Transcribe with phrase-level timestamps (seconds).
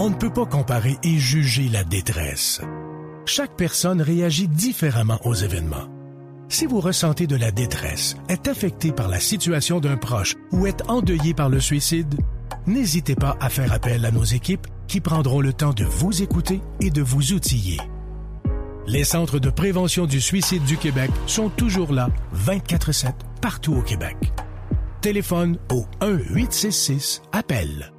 [0.00, 2.60] On ne peut pas comparer et juger la détresse.
[3.26, 5.88] Chaque personne réagit différemment aux événements.
[6.48, 10.88] Si vous ressentez de la détresse, êtes affecté par la situation d'un proche ou êtes
[10.88, 12.14] endeuillé par le suicide,
[12.68, 16.60] n'hésitez pas à faire appel à nos équipes qui prendront le temps de vous écouter
[16.80, 17.78] et de vous outiller.
[18.86, 24.16] Les centres de prévention du suicide du Québec sont toujours là, 24-7, partout au Québec.
[25.00, 27.97] Téléphone au 1-866-APPEL.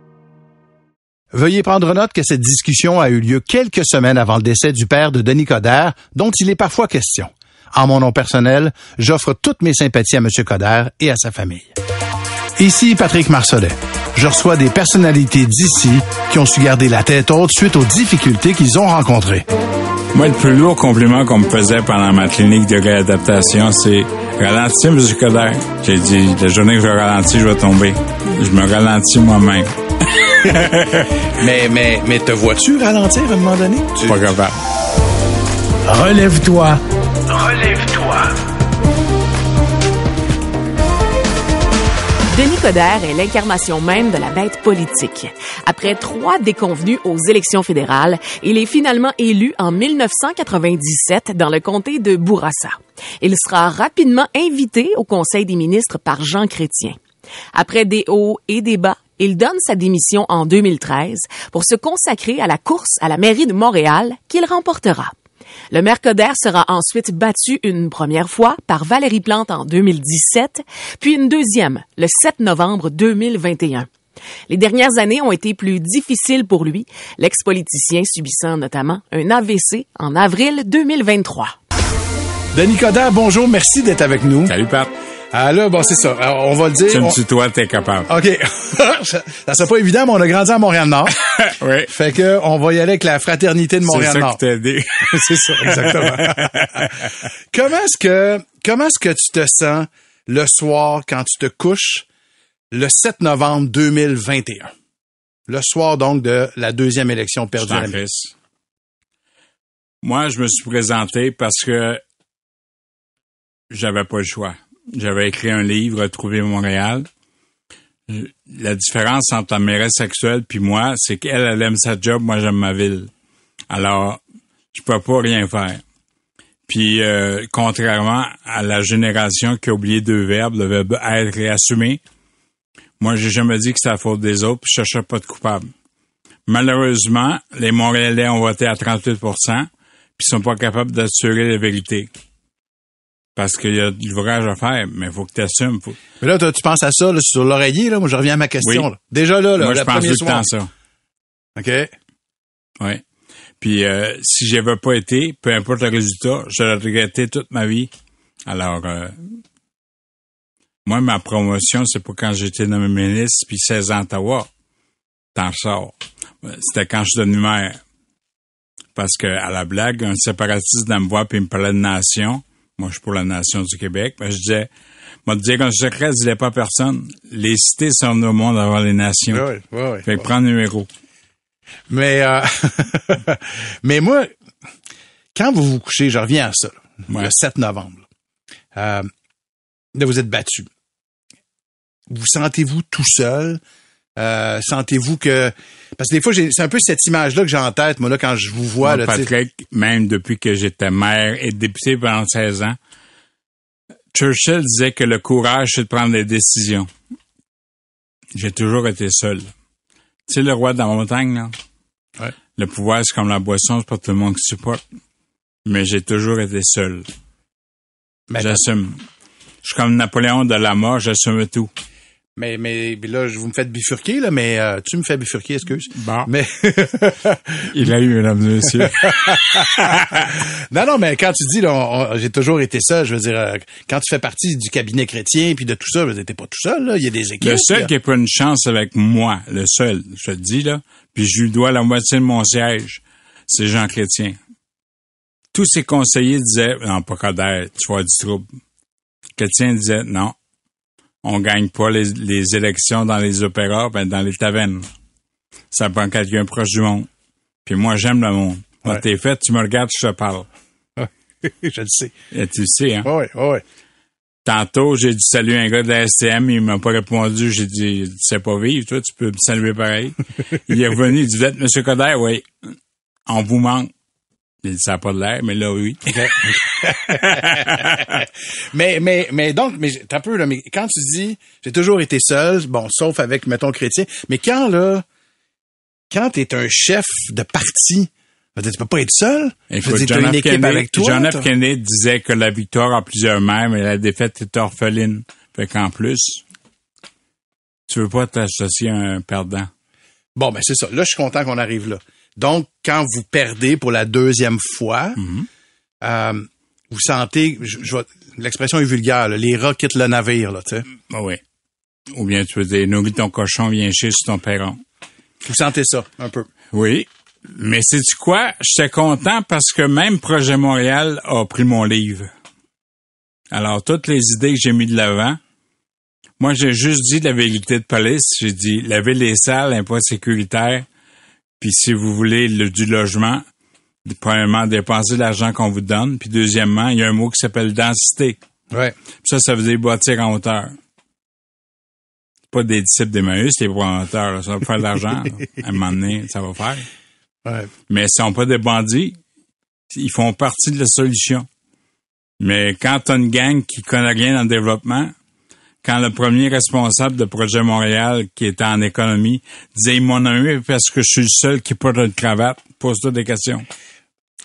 [1.32, 4.88] Veuillez prendre note que cette discussion a eu lieu quelques semaines avant le décès du
[4.88, 7.30] père de Denis Coderre, dont il est parfois question.
[7.76, 10.28] En mon nom personnel, j'offre toutes mes sympathies à M.
[10.44, 11.66] Coderre et à sa famille.
[12.60, 13.70] Ici Patrick Marcelet.
[14.20, 15.90] Je reçois des personnalités d'ici
[16.30, 19.46] qui ont su garder la tête haute suite aux difficultés qu'ils ont rencontrées.
[20.16, 24.04] Moi, le plus lourd compliment qu'on me faisait pendant ma clinique de réadaptation, c'est
[24.38, 25.00] Ralentissez, M.
[25.18, 25.54] Coderre.
[25.84, 27.94] J'ai dit, la journée que je ralentis, je vais tomber.
[28.42, 29.64] Je me ralentis moi-même.
[31.46, 33.78] mais, mais, mais te vois-tu ralentir à un moment donné?
[33.98, 34.06] Tu...
[34.06, 34.52] Pas capable.
[35.88, 36.78] Relève-toi.
[37.30, 38.49] Relève-toi.
[42.40, 45.28] Denis Coderre est l'incarnation même de la bête politique.
[45.66, 52.00] Après trois déconvenus aux élections fédérales, il est finalement élu en 1997 dans le comté
[52.00, 52.70] de Bourassa.
[53.22, 56.94] Il sera rapidement invité au Conseil des ministres par Jean Chrétien.
[57.52, 61.18] Après des hauts et des bas, il donne sa démission en 2013
[61.52, 65.12] pour se consacrer à la course à la mairie de Montréal qu'il remportera.
[65.72, 70.62] Le maire Coder sera ensuite battu une première fois par Valérie Plante en 2017,
[71.00, 73.88] puis une deuxième le 7 novembre 2021.
[74.50, 76.86] Les dernières années ont été plus difficiles pour lui,
[77.18, 81.48] l'ex-politicien subissant notamment un AVC en avril 2023.
[82.58, 84.46] Denis Coder, bonjour, merci d'être avec nous.
[84.48, 84.90] Salut, Pat.
[85.32, 86.16] Ah là, bon, c'est ça.
[86.20, 86.92] Alors, on va le dire.
[86.92, 88.06] Tu me tutoies, t'es capable.
[88.12, 88.26] OK.
[89.04, 89.24] ça,
[89.54, 91.10] serait pas évident, mais on a grandi à Montréal-Nord.
[91.62, 91.86] oui.
[91.88, 94.38] Fait que on va y aller avec la fraternité de Montréal-Nord.
[94.40, 94.84] C'est ça qui t'a aidé.
[95.28, 96.34] c'est ça, exactement.
[97.54, 99.86] comment est-ce que comment est-ce que tu te sens
[100.28, 102.06] le soir quand tu te couches
[102.72, 104.70] le 7 novembre 2021?
[105.48, 108.06] Le soir donc de la deuxième élection perdue à la
[110.02, 112.00] Moi, je me suis présenté parce que
[113.70, 114.56] j'avais pas le choix
[114.96, 117.04] j'avais écrit un livre, Retrouver Montréal.
[118.58, 122.40] La différence entre la mairesse sexuelle puis moi, c'est qu'elle, elle aime sa job, moi
[122.40, 123.08] j'aime ma ville.
[123.68, 124.20] Alors,
[124.74, 125.80] je peux pas rien faire.
[126.68, 131.50] Puis, euh, contrairement à la génération qui a oublié deux verbes, le verbe être et
[131.50, 132.00] assumer,
[133.02, 135.26] moi, j'ai jamais dit que c'est la faute des autres, puis je cherchais pas de
[135.26, 135.68] coupable.
[136.48, 139.68] Malheureusement, les Montréalais ont voté à 38%
[140.18, 142.10] puis sont pas capables d'assurer la vérité
[143.36, 145.80] parce qu'il y a du l'ouvrage à faire, mais il faut que tu assumes.
[145.82, 145.94] Faut...
[146.22, 148.48] Mais là, tu penses à ça là, sur l'oreiller, là, moi je reviens à ma
[148.48, 148.86] question.
[148.86, 148.92] Oui.
[148.92, 149.00] Là.
[149.12, 150.70] Déjà là, là moi, je pense tout le temps ça.
[151.58, 151.72] OK.
[152.82, 152.92] Oui.
[153.60, 157.52] Puis euh, si j'y avais pas été, peu importe le résultat, je l'aurais regretté toute
[157.52, 157.90] ma vie.
[158.46, 159.08] Alors, euh,
[160.86, 164.48] moi, ma promotion, c'est pas quand j'étais nommé ministre, puis 16 ans à Ottawa.
[165.34, 165.94] T'en sors.
[166.62, 167.80] C'était quand je suis devenu maire.
[168.96, 171.78] Parce que, à la blague, un séparatiste dans me voir puis il me parlait de
[171.78, 172.44] nation.
[172.80, 174.16] Moi, je suis pour la nation du Québec.
[174.20, 174.70] Mais je disais,
[175.28, 177.08] moi, te dire qu'un secret, je disais pas à personne.
[177.32, 179.36] Les cités sont au monde avant les nations.
[179.46, 180.02] Oui, oui, oui.
[180.02, 180.88] Fait que prends le numéro.
[181.90, 182.42] Mais, euh,
[183.84, 184.26] mais moi,
[185.36, 186.70] quand vous vous couchez, je reviens à ça,
[187.10, 187.24] Ouais.
[187.24, 188.00] le 7 novembre.
[188.78, 189.04] Euh,
[189.94, 190.66] là, vous êtes battu.
[192.10, 193.60] Vous sentez-vous tout seul?
[194.18, 195.52] Euh, sentez-vous que
[195.98, 198.10] parce que des fois c'est un peu cette image là que j'ai en tête moi
[198.10, 199.06] là quand je vous vois Moi, là.
[199.06, 202.76] Patrick, même depuis que j'étais maire et député pendant 16 ans,
[204.16, 206.88] Churchill disait que le courage, c'est de prendre des décisions.
[208.36, 209.40] J'ai toujours été seul.
[209.40, 209.46] Tu
[210.28, 211.50] sais, le roi de la montagne, là?
[212.20, 212.32] Ouais.
[212.58, 214.88] Le pouvoir, c'est comme la boisson, c'est pas tout le monde qui supporte.
[215.66, 217.04] Mais j'ai toujours été seul.
[218.30, 218.94] mais, J'assume.
[219.62, 221.70] Je suis comme Napoléon de la mort, j'assume tout.
[222.40, 225.56] Mais mais là je vous me faites bifurquer là mais euh, tu me fais bifurquer
[225.56, 226.24] excuse Bon.
[226.28, 226.46] mais
[227.76, 228.90] Il a eu, mesdames et messieurs.
[230.72, 233.54] non non mais quand tu dis là j'ai toujours été seul je veux dire euh,
[233.90, 236.86] quand tu fais partie du cabinet chrétien puis de tout ça t'es pas tout seul
[236.86, 237.86] là il y a des équipes Le seul là.
[237.86, 240.82] qui n'a pas une chance avec moi, le seul, je te dis, là,
[241.14, 243.02] puis je lui dois la moitié de mon siège,
[243.48, 244.34] c'est Jean Chrétien.
[245.54, 248.46] Tous ses conseillers disaient, non, pas Coder, tu vas avoir du trouble.
[249.36, 250.34] Chrétien disait, non,
[251.24, 254.82] on gagne pas les, les élections dans les opéras, ben dans les tavernes.
[255.70, 257.06] Ça prend quelqu'un proche du monde.
[257.66, 258.58] Puis moi, j'aime le monde.
[258.84, 259.02] Quand Ouais.
[259.02, 260.46] t'es fait, tu me regardes, je te parle.
[261.44, 263.04] je le sais Et tu le sais, hein?
[263.06, 263.64] ouais ouais
[264.46, 267.52] Tantôt, j'ai dit salut à un gars de la STM, il m'a pas répondu.
[267.52, 270.14] J'ai dit, tu sais pas vivre, toi, tu peux me saluer pareil.
[270.70, 271.84] il est revenu, il dit, vous êtes M.
[271.84, 272.16] Coder?
[272.18, 272.42] Oui.
[273.28, 273.92] On vous manque.
[274.78, 275.96] Ça n'a pas de l'air, mais là, oui.
[278.74, 282.18] mais, mais, mais donc, mais t'as peu, là, mais quand tu dis, j'ai toujours été
[282.20, 285.04] seul, bon, sauf avec, mettons, chrétien, mais quand, là,
[286.12, 288.10] quand t'es un chef de parti,
[288.62, 289.52] tu peux pas être seul.
[289.70, 291.06] Il faut dire, une équipe avec toi.
[291.08, 291.42] John F.
[291.42, 295.24] Kennedy disait que la victoire a plusieurs mères, mais la défaite est orpheline.
[295.56, 296.44] Fait qu'en plus,
[297.88, 299.68] tu veux pas t'associer à un perdant.
[300.36, 300.88] Bon, ben c'est ça.
[300.92, 302.00] Là, je suis content qu'on arrive là.
[302.40, 305.44] Donc, quand vous perdez pour la deuxième fois, mm-hmm.
[306.06, 306.44] euh,
[306.90, 307.98] vous sentez, je,
[308.38, 310.84] l'expression est vulgaire, les rats quittent le navire, là, tu sais.
[311.14, 311.36] Ah oui.
[312.16, 314.78] Ou bien tu veux dire, nourris ton cochon, viens chier sur ton perron.
[315.48, 316.46] Vous sentez ça, un peu.
[316.72, 317.08] Oui.
[317.58, 318.54] Mais c'est du quoi?
[318.62, 322.26] J'étais content parce que même Projet Montréal a pris mon livre.
[323.52, 325.38] Alors, toutes les idées que j'ai mis de l'avant,
[326.40, 328.30] moi, j'ai juste dit la vérité de police.
[328.40, 330.86] J'ai dit, lavez les salles, un pas sécuritaire.
[331.60, 333.42] Puis si vous voulez le, du logement,
[334.20, 336.18] premièrement, dépensez l'argent qu'on vous donne.
[336.18, 338.38] Puis deuxièmement, il y a un mot qui s'appelle densité.
[338.72, 338.94] Ouais.
[339.24, 340.70] ça, ça veut dire bâtir en hauteur.
[342.52, 344.44] Pas des disciples d'Emmaüs, les en hauteur.
[344.44, 345.24] Ça va faire de l'argent.
[345.64, 346.78] à un moment donné, ça va faire.
[347.46, 347.68] Ouais.
[347.90, 349.14] Mais ils sont pas des bandits.
[349.96, 351.48] Ils font partie de la solution.
[352.40, 355.12] Mais quand t'as une gang qui connaît rien dans le développement,
[355.90, 359.42] quand le premier responsable de Projet Montréal, qui était en économie,
[359.76, 360.36] disait, il m'en a
[360.68, 363.66] parce que je suis le seul qui porte une cravate, pose-toi des questions.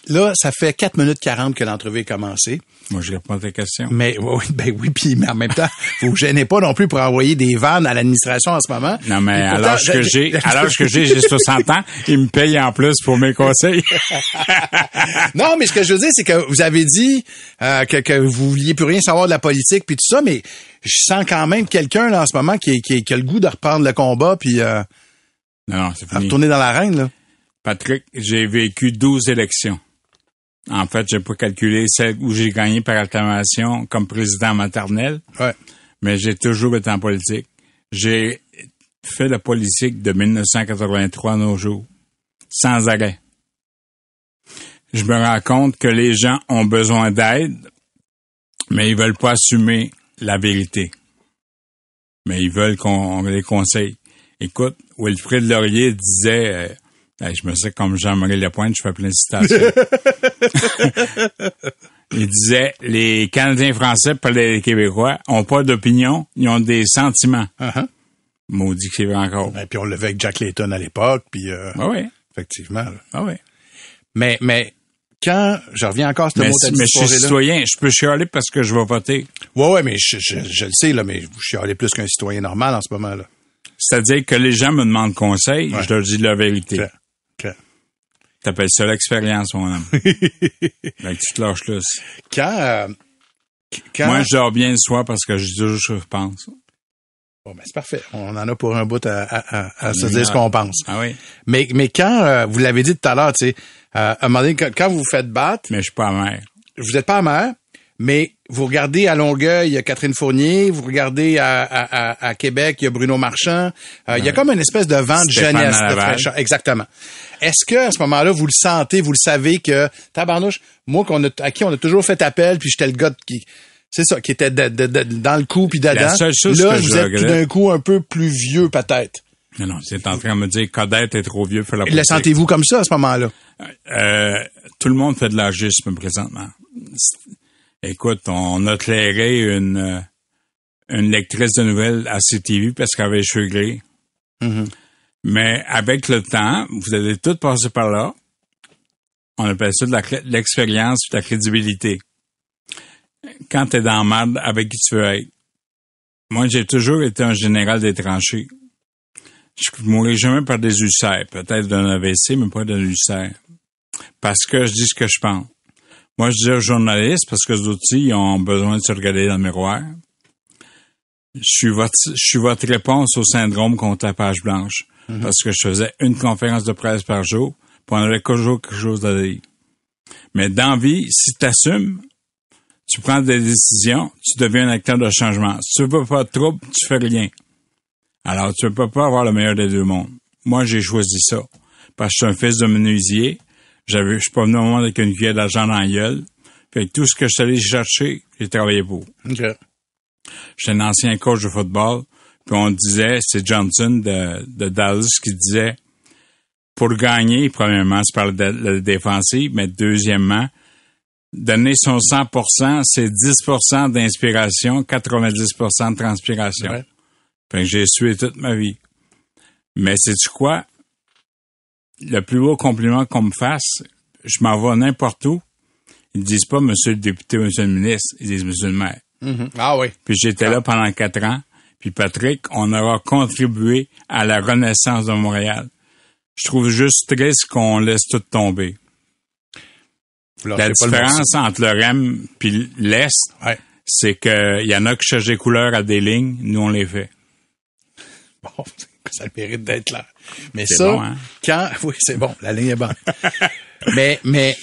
[0.09, 2.61] Là, ça fait 4 minutes 40 que l'entrevue est commencée.
[2.91, 3.89] Moi, je réponds à tes questions.
[3.91, 5.69] Mais oui, ben oui, puis mais en même temps,
[6.03, 8.99] vous vous gênez pas non plus pour envoyer des vannes à l'administration en ce moment.
[9.07, 12.27] Non, mais à l'âge que j'ai, à l'âge que j'ai, j'ai 60 ans, ils me
[12.27, 13.83] payent en plus pour mes conseils.
[15.35, 17.25] non, mais ce que je veux dire, c'est que vous avez dit
[17.63, 20.43] euh, que, que vous vouliez plus rien savoir de la politique puis tout ça, mais
[20.83, 23.41] je sens quand même quelqu'un là en ce moment qui, qui, qui, a le goût
[23.41, 24.83] de reprendre le combat puis euh,
[25.69, 26.25] non, c'est fini.
[26.25, 27.11] retourner dans l'arène là.
[27.63, 29.81] Patrick, j'ai vécu 12 élections.
[30.71, 35.21] En fait, j'ai pas calculé celle où j'ai gagné par acclamation comme président maternel.
[35.39, 35.55] Ouais.
[36.03, 37.47] Mais j'ai toujours été en politique.
[37.93, 38.41] J'ai
[39.05, 41.85] fait la politique de 1983 à nos jours,
[42.49, 43.21] sans arrêt.
[44.93, 47.57] Je me rends compte que les gens ont besoin d'aide,
[48.71, 49.91] mais ils veulent pas assumer
[50.21, 50.91] la vérité.
[52.27, 53.97] Mais ils veulent qu'on les conseille.
[54.41, 56.77] Écoute, Wilfrid Laurier disait,
[57.33, 59.57] je me sais comme Jean-Marie Lepointe, je fais plein de citations.
[62.13, 67.47] Il disait, les Canadiens français, pas les Québécois, ont pas d'opinion, ils ont des sentiments.
[67.61, 67.87] Uh-huh.
[68.49, 69.53] Maudit que c'est vrai encore.
[69.59, 72.05] Et puis on le avec Jack Layton à l'époque, puis euh, ah oui.
[72.33, 72.85] effectivement.
[73.13, 73.33] Ah oui.
[74.15, 74.75] Mais, mais
[75.23, 78.27] quand je reviens encore à ce mais, mot mais je suis citoyen, je peux chialer
[78.27, 79.27] parce que je vais voter.
[79.57, 82.43] Ouais, ouais, mais je, je, je le sais, là, mais vous chialez plus qu'un citoyen
[82.43, 83.25] normal en ce moment-là.
[83.79, 86.81] C'est-à-dire que les gens me demandent conseil, je leur dis la vérité.
[88.45, 89.87] T'appelles ça l'expérience, mon homme.
[89.93, 91.79] ben, tu te lâches là.
[92.31, 92.89] Quand, euh,
[93.97, 94.07] quand...
[94.07, 96.51] Moi, je dors bien le soir parce que je dis toujours ce que je pense.
[97.47, 98.03] Bon, ben, c'est parfait.
[98.13, 100.83] On en a pour un bout à, à, à, se dire ce qu'on pense.
[100.87, 101.17] Ah oui.
[101.47, 103.55] Mais, mais quand, euh, vous l'avez dit tout à l'heure, tu sais,
[103.97, 105.71] euh, à un moment donné, quand, vous vous faites battre...
[105.71, 106.43] Mais je suis pas amer.
[106.77, 107.55] Vous n'êtes pas amer,
[107.99, 112.35] mais vous regardez à Longueuil, il y a Catherine Fournier, vous regardez à, à, à
[112.35, 113.73] Québec, il y a Bruno Marchand.
[114.09, 116.37] Euh, il y a comme une espèce de vent de jeunesse, de fraîcheur.
[116.37, 116.85] Exactement.
[117.41, 121.25] Est-ce que à ce moment-là, vous le sentez, vous le savez que tabarnouche, moi qu'on
[121.25, 123.45] a, à qui on a toujours fait appel, puis j'étais le gars qui
[123.91, 125.95] c'est ça, qui était dans le coup puis dedans.
[125.95, 128.69] La seule chose là, que vous je êtes tout d'un coup un peu plus vieux
[128.69, 129.21] peut-être.
[129.61, 131.99] Non, non, c'est en train de me dire Codette est trop vieux pour la politique.
[131.99, 133.31] Le sentez-vous comme ça à ce moment-là?
[133.97, 134.35] Euh,
[134.81, 136.49] tout le monde fait de l'agisme présentement.
[137.87, 140.01] Écoute, on a clairé une, euh,
[140.89, 143.83] une lectrice de nouvelles à CTV parce qu'elle avait les cheveux gris.
[144.41, 144.69] Mm-hmm.
[145.25, 148.15] Mais avec le temps, vous allez tout passer par là.
[149.37, 151.99] On appelle ça de l'expérience et de la crédibilité.
[153.51, 155.29] Quand tu es dans le merde, avec qui tu veux être?
[156.31, 158.49] Moi, j'ai toujours été un général des tranchées.
[159.57, 161.27] Je ne mourrai jamais par des ulcères.
[161.31, 163.33] Peut-être d'un AVC, mais pas d'un ulcère.
[164.21, 165.47] Parce que je dis ce que je pense.
[166.19, 169.37] Moi, je dis aux journalistes, parce que les outils ont besoin de se regarder dans
[169.37, 169.83] le miroir.
[171.35, 174.85] Je suis votre, je suis votre réponse au syndrome contre la page blanche.
[175.09, 175.21] Mm-hmm.
[175.21, 177.55] Parce que je faisais une conférence de presse par jour,
[177.87, 179.41] puis on avait toujours quelque chose à dire.
[180.35, 182.01] Mais dans vie, si tu assumes,
[182.87, 185.59] tu prends des décisions, tu deviens un acteur de changement.
[185.63, 187.29] Si tu veux pas de trouble, tu fais rien.
[188.25, 190.11] Alors, tu ne peux pas avoir le meilleur des deux mondes.
[190.45, 191.43] Moi, j'ai choisi ça.
[191.97, 193.39] Parce que je suis un fils de menuisier,
[193.87, 196.25] j'avais, je suis pas venu au monde avec une cuillère d'argent dans la gueule.
[196.73, 199.01] Fait que tout ce que je suis allé chercher, j'ai travaillé pour.
[199.01, 199.43] OK.
[200.57, 202.03] J'étais un ancien coach de football.
[202.47, 205.77] Puis on disait, c'est Johnson de, de Dallas qui disait,
[206.75, 210.49] pour gagner, premièrement, c'est par la défensive, mais deuxièmement,
[211.33, 216.71] donner son 100%, c'est 10% d'inspiration, 90% de transpiration.
[216.71, 216.85] Ouais.
[217.51, 218.77] Fait que j'ai sué toute ma vie.
[219.77, 220.65] Mais c'est-tu quoi?
[222.01, 223.83] Le plus beau compliment qu'on me fasse,
[224.25, 225.41] je m'en vais n'importe où.
[226.15, 229.01] Ils disent pas Monsieur le député, Monsieur le ministre, ils disent Monsieur le maire.
[229.23, 229.51] Mm-hmm.
[229.59, 229.89] Ah oui.
[230.05, 231.41] Puis j'étais là pendant quatre ans.
[231.79, 235.69] Puis Patrick, on aura contribué à la renaissance de Montréal.
[236.35, 238.77] Je trouve juste triste qu'on laisse tout tomber.
[240.45, 243.35] la différence entre le REM puis l'Est,
[243.85, 246.87] c'est qu'il y en a qui cherchent des couleurs à des lignes, nous on les
[246.87, 247.11] fait.
[248.43, 248.65] Bon,
[249.13, 250.07] ça mérite d'être là.
[250.55, 251.17] Mais ça, bon, hein?
[251.45, 252.95] quand, oui, c'est bon, la ligne est bonne.
[253.95, 254.57] mais, mais,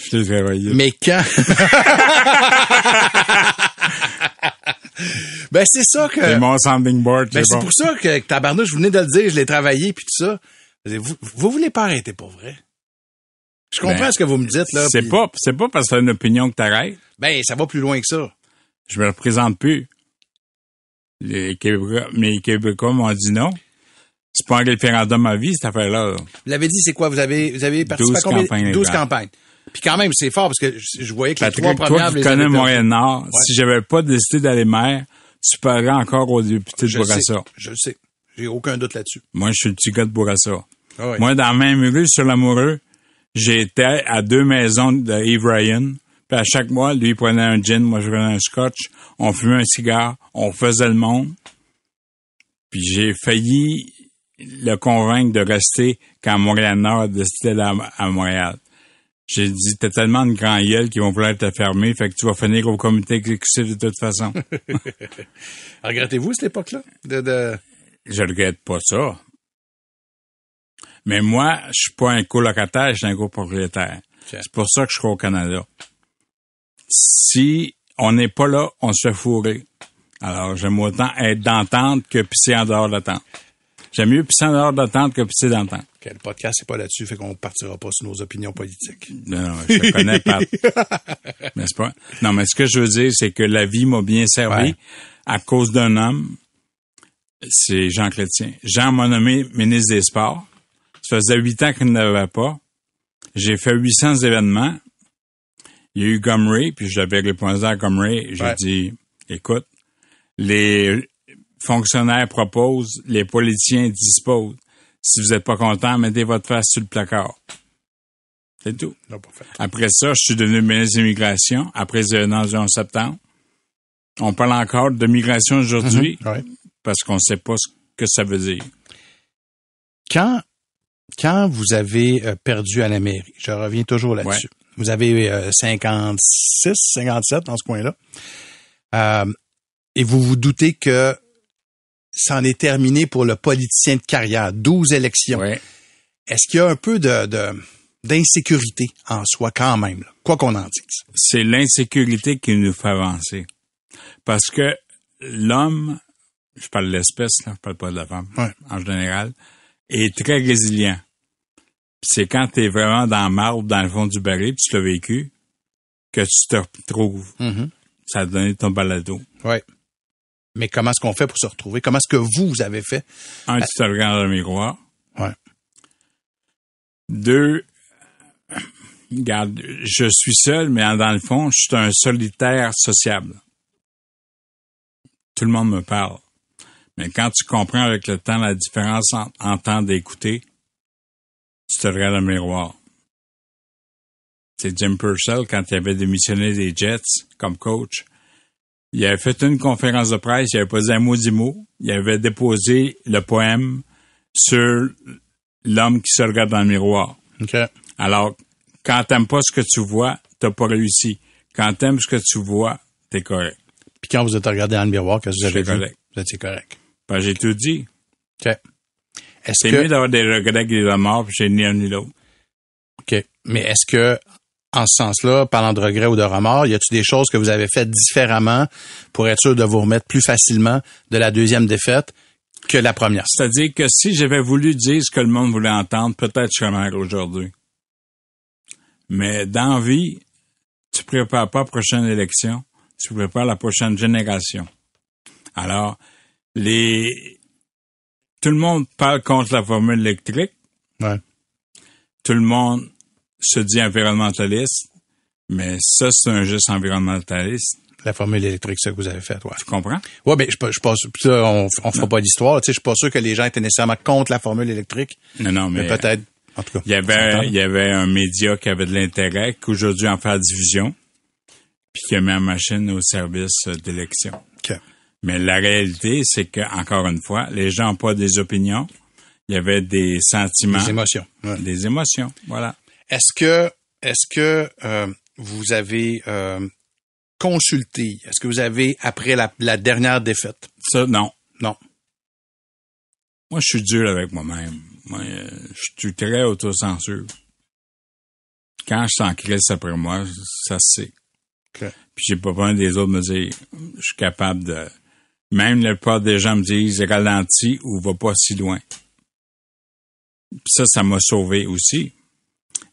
[0.73, 1.21] mais quand,
[5.51, 6.21] ben, c'est ça que.
[6.21, 7.31] C'est mon sounding board.
[7.31, 10.05] Ben, c'est pour ça que, tabarnouche, je venais de le dire, je l'ai travaillé puis
[10.05, 10.39] tout ça.
[10.85, 12.57] Vous, vous voulez pas arrêter pour vrai?
[13.71, 14.87] Je comprends ben, ce que vous me dites, là.
[14.89, 16.97] C'est pas, c'est pas parce que t'as une opinion que t'arrêtes.
[17.19, 18.33] Ben, ça va plus loin que ça.
[18.89, 19.87] Je me représente plus.
[21.21, 23.51] Les Québécois, mes Québécois m'ont dit non.
[24.33, 26.15] C'est pas un référendum à vie, cette affaire-là.
[26.17, 27.09] Vous l'avez dit, c'est quoi?
[27.09, 28.43] Vous avez, vous avez participé 12 à combien?
[28.43, 29.29] Campagnes 12 campagnes.
[29.73, 32.11] Puis quand même, c'est fort parce que je, voyais que les trois premières...
[32.11, 35.05] Toi connais Montréal-Nord, si j'avais pas décidé d'aller maire,
[35.41, 37.43] tu parlerais encore au député de Bourassa.
[37.57, 37.97] je le sais.
[38.37, 39.21] J'ai aucun doute là-dessus.
[39.33, 40.63] Moi, je suis le petit gars de Bourassa.
[40.97, 42.79] Ah Moi, dans la même rue, sur l'amoureux,
[43.35, 45.93] j'étais à deux maisons de Yves Ryan.
[46.27, 48.89] Puis à chaque mois, lui, il prenait un gin, moi, je prenais un scotch.
[49.19, 50.15] On fumait un cigare.
[50.33, 51.33] On faisait le monde.
[52.69, 53.93] Puis j'ai failli
[54.63, 58.57] le convaincre de rester quand Montréal-Nord d'aller à Montréal.
[59.27, 62.25] J'ai dit, t'as tellement de grands gueules qui vont vouloir te fermer, fait que tu
[62.25, 64.33] vas finir au comité exécutif de toute façon.
[65.83, 66.83] Regrettez-vous cette époque-là?
[67.05, 67.57] De, de...
[68.05, 69.17] Je regrette pas ça.
[71.05, 74.01] Mais moi, je suis pas un colocataire, je suis un copropriétaire.
[74.25, 75.65] C'est pour ça que je suis au Canada.
[76.87, 79.63] Si on n'est pas là, on se fait fourrer.
[80.21, 83.23] Alors, j'aime autant être d'entente que pisser en dehors d'attente.
[83.91, 85.85] J'aime mieux pisser en dehors d'attente que pisser d'entente.
[86.05, 89.11] le podcast, c'est pas là-dessus, fait qu'on partira pas sur nos opinions politiques.
[89.25, 90.39] Non, non, je te connais pas.
[91.55, 91.91] N'est-ce pas?
[92.21, 94.75] Non, mais ce que je veux dire, c'est que la vie m'a bien servi
[95.25, 96.37] à cause d'un homme.
[97.49, 98.53] C'est Jean Chrétien.
[98.63, 100.47] Jean m'a nommé ministre des Sports.
[101.01, 102.57] Ça faisait huit ans qu'il ne l'avait pas.
[103.35, 104.77] J'ai fait 800 événements.
[105.95, 108.35] Il y a eu Gumray, puis je l'avais répondu à Gumray.
[108.35, 108.93] J'ai dit,
[109.27, 109.65] écoute,
[110.37, 111.09] les
[111.61, 114.55] fonctionnaires proposent, les politiciens disposent.
[115.01, 117.33] Si vous n'êtes pas content, mettez votre face sur le placard.
[118.63, 118.95] C'est tout.
[119.57, 123.17] Après ça, je suis devenu ministre de l'immigration, après les en septembre.
[124.19, 126.43] On parle encore de migration aujourd'hui mm-hmm.
[126.83, 128.63] parce qu'on ne sait pas ce que ça veut dire.
[130.11, 130.41] Quand,
[131.17, 136.69] quand vous avez euh, perdu à la mairie, je reviens toujours là-dessus, vous avez 56,
[136.69, 137.95] euh, 57 dans ce coin-là,
[138.93, 139.33] euh,
[139.95, 141.15] et vous vous doutez que
[142.11, 144.53] c'en est terminé pour le politicien de carrière.
[144.53, 145.41] 12 élections.
[145.43, 147.27] Est-ce qu'il y a un peu de,
[148.03, 151.03] d'insécurité en soi quand même, quoi qu'on en dise?
[151.15, 153.45] C'est l'insécurité qui nous fait avancer.
[154.25, 154.75] Parce que
[155.19, 155.99] l'homme,
[156.55, 158.27] je parle de l'espèce, je parle pas de la femme,
[158.69, 159.33] en général,
[159.89, 160.99] est très résilient.
[162.03, 164.75] C'est quand tu es vraiment dans le marbre, dans le fond du baril, puis tu
[164.75, 165.31] l'as vécu,
[166.11, 167.31] que tu te retrouves.
[167.39, 167.69] Mm-hmm.
[168.05, 169.21] Ça a donné ton balado.
[169.43, 169.63] Ouais.
[170.55, 171.81] Mais comment est-ce qu'on fait pour se retrouver?
[171.81, 173.05] Comment est-ce que vous, vous avez fait?
[173.47, 174.77] Un, tu te regardes dans le miroir.
[175.17, 175.33] Ouais.
[177.09, 177.65] Deux,
[179.11, 183.35] regarde, je suis seul, mais dans le fond, je suis un solitaire sociable.
[185.35, 186.19] Tout le monde me parle.
[186.97, 190.43] Mais quand tu comprends avec le temps la différence entre entendre et écouter,
[191.67, 192.75] tu te regardes dans le miroir.
[194.57, 198.05] C'est Jim Purcell, quand il avait démissionné des Jets comme coach,
[198.93, 201.91] il avait fait une conférence de presse, il avait posé un mot du mot, il
[201.91, 203.81] avait déposé le poème
[204.33, 204.89] sur
[205.65, 207.17] l'homme qui se regarde dans le miroir.
[207.97, 208.35] Alors,
[208.83, 211.19] quand t'aimes pas ce que tu vois, t'as pas réussi.
[211.55, 212.79] Quand t'aimes ce que tu vois,
[213.09, 213.57] t'es correct.
[214.01, 215.69] Puis quand vous êtes regardé dans le miroir, qu'est-ce que vous avez dit?
[215.69, 215.97] Correct.
[216.15, 216.77] Vous étiez correct.
[217.07, 217.85] Ben, j'ai tout dit.
[218.45, 218.53] OK.
[219.53, 222.11] C'est mieux d'avoir des regrets que des remords, puis j'ai ni un ni l'autre.
[222.99, 223.25] OK.
[223.45, 224.19] Mais est-ce que,
[224.73, 227.49] en ce sens-là, parlant de regrets ou de remords, y a-t-il des choses que vous
[227.49, 228.67] avez faites différemment
[229.11, 232.13] pour être sûr de vous remettre plus facilement de la deuxième défaite
[232.69, 233.25] que la première?
[233.27, 236.93] C'est-à-dire que si j'avais voulu dire ce que le monde voulait entendre, peut-être je serais
[236.93, 237.51] aujourd'hui.
[239.09, 240.19] Mais dans vie,
[240.93, 242.63] tu prépares pas la prochaine élection,
[242.97, 244.67] tu prépares la prochaine génération.
[245.53, 245.97] Alors,
[246.55, 247.39] les
[248.41, 250.53] tout le monde parle contre la formule électrique.
[250.99, 251.19] Ouais.
[252.23, 252.90] Tout le monde
[253.41, 254.87] se dit environnementaliste,
[255.49, 257.77] mais ça, c'est un geste environnementaliste.
[258.03, 259.51] La formule électrique, ça que vous avez fait, ouais.
[259.59, 259.99] Tu comprends?
[260.25, 262.59] Ouais, mais je, je pense, ça, on, on fera pas d'histoire.
[262.61, 265.19] Tu sais, je suis pas sûr que les gens étaient nécessairement contre la formule électrique,
[265.39, 266.23] Non, non, mais, mais, peut-être,
[266.55, 266.81] en tout cas.
[266.85, 270.39] il y avait, il y avait un média qui avait de l'intérêt, qu'aujourd'hui en fait
[270.39, 270.95] division,
[271.93, 274.31] puis qui a mis la machine au service euh, d'élection.
[274.63, 274.75] OK.
[275.23, 278.87] Mais la réalité, c'est que, encore une fois, les gens n'ont pas des opinions.
[279.47, 281.25] Il y avait des sentiments, Les émotions.
[281.43, 281.59] ouais.
[281.59, 282.33] des émotions.
[282.47, 282.75] Voilà.
[283.11, 283.69] Est-ce que,
[284.01, 286.67] est-ce que euh, vous avez euh,
[287.37, 291.31] consulté, est-ce que vous avez, après la, la dernière défaite, Ça, non.
[291.59, 291.75] non,
[293.49, 294.81] Moi, je suis dur avec moi-même.
[295.05, 297.25] Moi, euh, je suis très autocensure.
[298.87, 300.25] Quand je sens crise après moi,
[300.63, 301.13] ça se sait.
[301.75, 301.91] OK.
[302.15, 304.87] Puis j'ai pas besoin des autres me dire, je suis capable de...
[305.51, 308.79] Même la plupart des gens me disent, ralentis ou va pas si loin.
[310.49, 312.13] Puis ça, ça m'a sauvé aussi.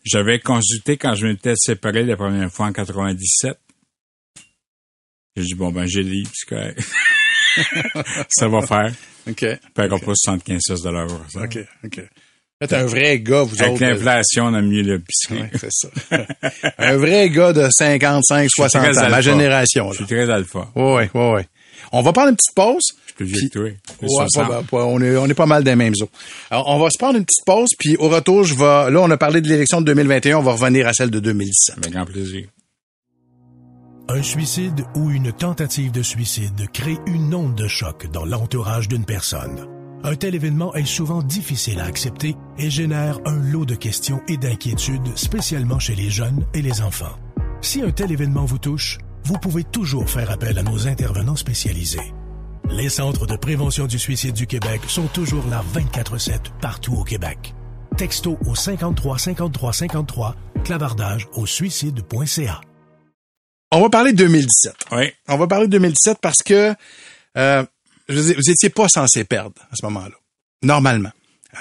[0.05, 3.59] J'avais consulté quand je m'étais séparé la première fois en 97.
[5.37, 6.81] J'ai dit, bon, ben, j'ai livre, c'est correct.
[8.29, 8.93] ça va faire.
[9.29, 11.09] OK, Puis on pas 75 cents de l'heure.
[11.29, 11.43] ça.
[11.43, 12.01] OK, OK.
[12.73, 13.85] Un vrai gars, vous Avec autres.
[13.85, 15.37] euh, l'inflation, on a mieux le biscuit.
[15.43, 15.89] Ouais, c'est ça.
[16.79, 19.93] un vrai gars de 55, 60 très ans, ma génération.
[19.93, 20.69] Je suis très alpha.
[20.75, 21.49] Ouais, ouais, ouais.
[21.93, 22.97] On va prendre une petite pause.
[23.19, 23.69] Plus vieux que toi.
[24.01, 24.49] J'ai Ouais, 60.
[24.49, 26.09] pas- pas- on, est, on est pas mal des mêmes eaux.
[26.51, 28.91] Alors, on va se prendre une petite pause, puis au retour, je vais.
[28.91, 31.79] Là, on a parlé de l'élection de 2021, on va revenir à celle de 2017.
[31.79, 32.47] Avec grand plaisir.
[34.09, 39.05] Un suicide ou une tentative de suicide crée une onde de choc dans l'entourage d'une
[39.05, 39.67] personne.
[40.05, 44.37] Un tel événement est souvent difficile à accepter et génère un lot de questions et
[44.37, 47.17] d'inquiétudes, spécialement chez les jeunes et les enfants.
[47.61, 52.15] Si un tel événement vous touche, vous pouvez toujours faire appel à nos intervenants spécialisés.
[52.71, 57.55] Les centres de prévention du suicide du Québec sont toujours là 24/7 partout au Québec.
[57.97, 62.61] Texto au 53 53 53, clavardage au suicide.ca.
[63.73, 64.75] On va parler de 2017.
[64.93, 65.11] Oui.
[65.29, 66.75] On va parler de 2017 parce que
[67.37, 67.65] euh,
[68.09, 70.15] je vous étiez pas censé perdre à ce moment-là.
[70.63, 71.11] Normalement.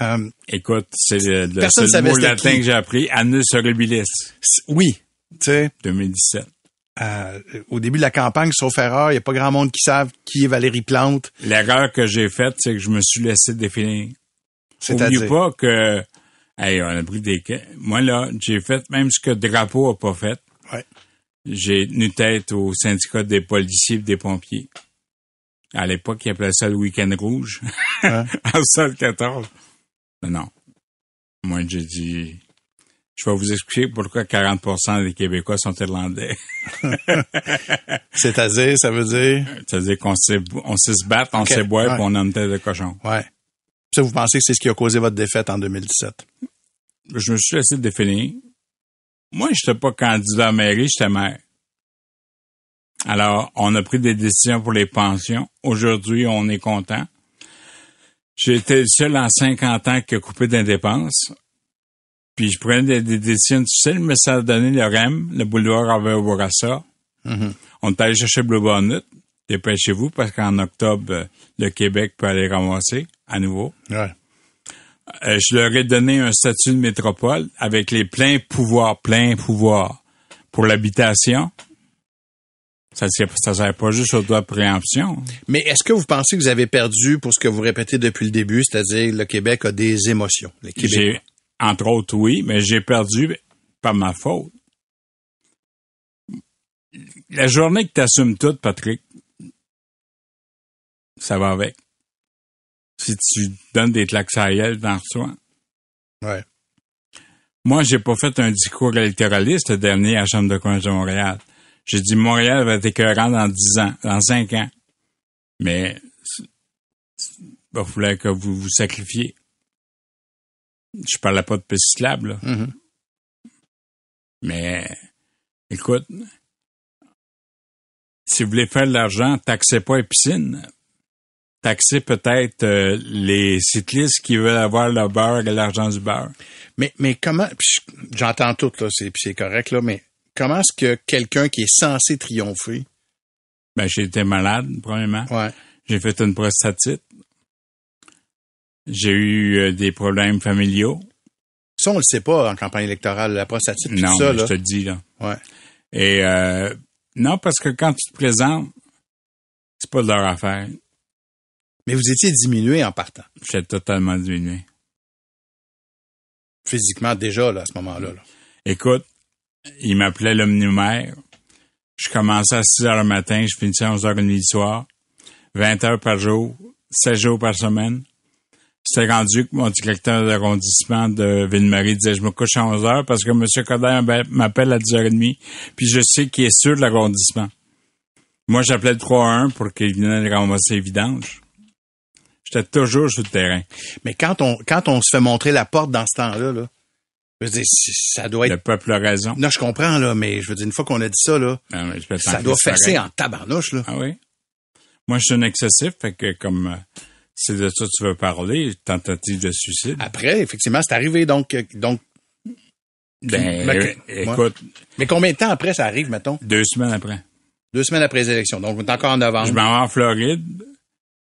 [0.01, 2.58] Euh, Écoute, c'est le, le seul mot latin qui.
[2.58, 3.10] que j'ai appris.
[3.10, 4.03] Annus horribilis.
[4.67, 4.93] oui,
[5.39, 6.45] tu sais, 2017.
[7.01, 9.81] Euh, au début de la campagne, sauf erreur, il n'y a pas grand monde qui
[9.81, 11.31] savent qui est Valérie Plante.
[11.43, 14.10] L'erreur que j'ai faite, c'est que je me suis laissé définir.
[14.79, 15.27] C'est-à-dire?
[15.27, 16.03] Pas que,
[16.57, 17.43] hey, on a pris des,
[17.77, 20.39] moi là, j'ai fait même ce que Drapeau a pas fait.
[20.71, 20.86] Ouais.
[21.45, 24.69] J'ai tenu tête au syndicat des policiers et des pompiers.
[25.73, 27.62] À l'époque, ils appelaient ça le week-end rouge.
[28.03, 28.23] Ouais.
[28.53, 29.47] en 74.
[30.23, 30.49] Mais non.
[31.43, 32.39] Moi, j'ai dit,
[33.17, 36.38] je vais vous expliquer pourquoi 40% des Québécois sont irlandais.
[38.13, 39.45] C'est-à-dire, ça veut dire?
[39.67, 41.93] C'est-à-dire qu'on sait, on sait se battre, on Ok, sait boire, ouais.
[41.95, 42.95] puis on a une tête de cochon.
[43.03, 43.25] Ouais.
[43.93, 46.25] Ça, vous pensez que c'est ce qui a causé votre défaite en 2017?
[47.15, 48.34] je me suis laissé définir.
[49.32, 51.39] Moi, je n'étais pas candidat à mairie, j'étais maire.
[53.06, 55.47] Alors, on a pris des décisions pour les pensions.
[55.63, 57.06] Aujourd'hui, on est content.
[58.36, 61.32] J'ai été le seul en 50 ans qui a coupé des dépenses.
[62.38, 65.88] Puis je prenais des, des décisions difficiles, mais ça a donné le REM, le boulevard
[65.88, 66.84] Robert Bourassa.
[67.26, 67.54] Mhm.
[67.82, 69.02] On est allé chercher Blue Bonnet.
[69.50, 71.23] Dépêchez-vous parce qu'en octobre, euh,
[71.58, 73.73] le Québec peut aller ramasser à nouveau.
[73.89, 74.12] Ouais.
[75.23, 80.04] Euh, je leur ai donné un statut de métropole avec les pleins pouvoirs, pleins pouvoirs
[80.52, 81.50] pour l'habitation.
[82.93, 85.23] Ça ne sert pas juste au droit de préemption.
[85.47, 88.26] Mais est-ce que vous pensez que vous avez perdu pour ce que vous répétez depuis
[88.26, 90.52] le début, c'est-à-dire le Québec a des émotions?
[90.62, 91.21] Le Québec?
[91.60, 93.36] Entre autres, oui, mais j'ai perdu
[93.82, 94.52] par ma faute.
[97.30, 99.02] La journée que tu assumes tout, Patrick,
[101.20, 101.76] ça va avec.
[103.00, 105.00] Si tu donnes des claques à gueule dans.
[106.24, 106.43] Ouais.
[107.65, 110.89] Moi, j'ai pas fait un discours électoraliste le dernier à la Chambre de commerce de
[110.89, 111.38] Montréal.
[111.86, 114.70] J'ai dit Montréal va être écœurant dans 10 ans, dans 5 ans.
[115.60, 116.00] Mais
[116.39, 119.36] il va falloir que vous vous sacrifiez.
[121.05, 122.39] Je parlais pas de petit slab, là.
[122.43, 122.73] Mhm.
[124.43, 124.89] Mais
[125.69, 126.05] écoute,
[128.25, 130.62] si vous voulez faire de l'argent, taxez pas les piscines.
[131.62, 136.31] Taxez peut-être euh, les cyclistes qui veulent avoir le beurre et l'argent du beurre.
[136.77, 137.49] Mais, mais comment,
[138.15, 140.03] j'entends tout, là, c'est, c'est correct, là, mais
[140.36, 142.86] comment est-ce que quelqu'un qui est censé triompher,
[143.75, 145.25] Ben, j'ai été malade, premièrement.
[145.31, 145.49] ouais,
[145.86, 147.01] J'ai fait une prostatite.
[148.88, 151.00] J'ai eu euh, des problèmes familiaux.
[151.78, 154.43] ça, on le sait pas en campagne électorale, la prostatite, non, tout ça, là.
[154.43, 155.02] je te le dis, là.
[155.19, 155.36] Ouais.
[155.91, 156.73] Et euh,
[157.15, 158.69] non, parce que quand tu te présentes,
[159.80, 160.67] c'est pas de leur affaire.
[161.86, 163.23] Mais vous étiez diminué en partant.
[163.41, 164.65] J'étais totalement diminué.
[166.67, 168.13] Physiquement, déjà, là, à ce moment-là.
[168.13, 168.21] là.
[168.65, 169.06] Écoute,
[169.80, 171.15] il m'appelait l'omnumère.
[171.95, 174.43] Je commençais à 6 heures le matin, je finissais à 11 heures et demie du
[174.43, 174.86] soir.
[175.56, 176.56] 20 heures par jour,
[176.91, 178.04] 7 jours par semaine.
[178.89, 183.06] C'était rendu que mon directeur d'arrondissement de Ville-Marie disait je me couche à 11 heures
[183.06, 183.43] parce que M.
[183.65, 185.38] Coder m'appelle à 10 heures et demie,
[185.76, 187.50] puis je sais qu'il est sûr de l'arrondissement.
[188.47, 191.41] Moi, j'appelais le 3-1 pour qu'il vienne ramasser les vidanges.
[192.45, 193.62] J'étais toujours sur le terrain.
[194.06, 196.69] Mais quand on, quand on se fait montrer la porte dans ce temps-là, là,
[197.41, 198.63] je veux dire, ça doit Le être...
[198.63, 199.36] peuple a raison.
[199.38, 201.60] Non, je comprends, là, mais je veux dire, une fois qu'on a dit ça, là,
[201.73, 201.84] Ah,
[202.17, 203.84] ça doit fesser en tabarnouche, là.
[203.86, 204.13] Ah oui?
[205.10, 206.76] Moi, je suis un excessif, fait que comme euh,
[207.39, 209.95] c'est de ça que tu veux parler, tentative de suicide?
[210.00, 212.02] Après, effectivement, c'est arrivé, donc, euh, donc,
[213.21, 214.56] ben, mais- écoute,
[214.97, 216.38] mais combien de temps après ça arrive, mettons?
[216.41, 217.23] deux semaines après.
[217.73, 218.60] Deux semaines après les élections.
[218.60, 219.47] Donc, on est encore en novembre.
[219.47, 220.63] Je m'en vais en Floride.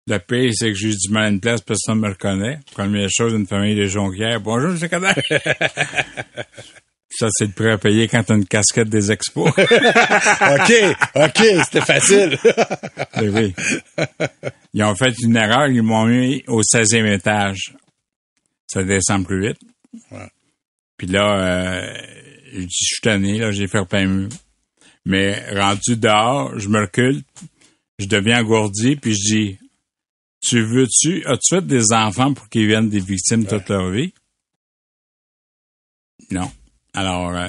[0.09, 2.59] Le pire, c'est que j'ai eu du mal à une place, personne ne me reconnaît.
[2.71, 4.39] Première chose, une famille de jonquières.
[4.39, 4.89] Bonjour, M.
[4.89, 5.13] Coder.
[7.17, 9.49] Ça, c'est le prêt à payer quand t'as une casquette des expos.
[9.57, 10.73] OK,
[11.15, 12.37] OK, c'était facile.
[13.15, 13.55] Ben oui.
[14.75, 17.73] Ils ont fait une erreur, ils m'ont mis au 16e étage.
[18.67, 19.57] Ça descend plus vite.
[20.11, 20.29] Ouais.
[20.95, 21.97] Puis là, euh,
[22.53, 24.29] je dis, je suis tanné, là, j'ai fait mur.
[25.03, 27.23] Mais rendu dehors, je me recule,
[27.97, 29.59] je deviens engourdi, puis je dis,
[30.39, 34.13] tu veux-tu, as-tu fait des enfants pour qu'ils viennent des victimes toute leur vie?
[36.29, 36.51] Non.
[36.93, 37.47] Alors, euh,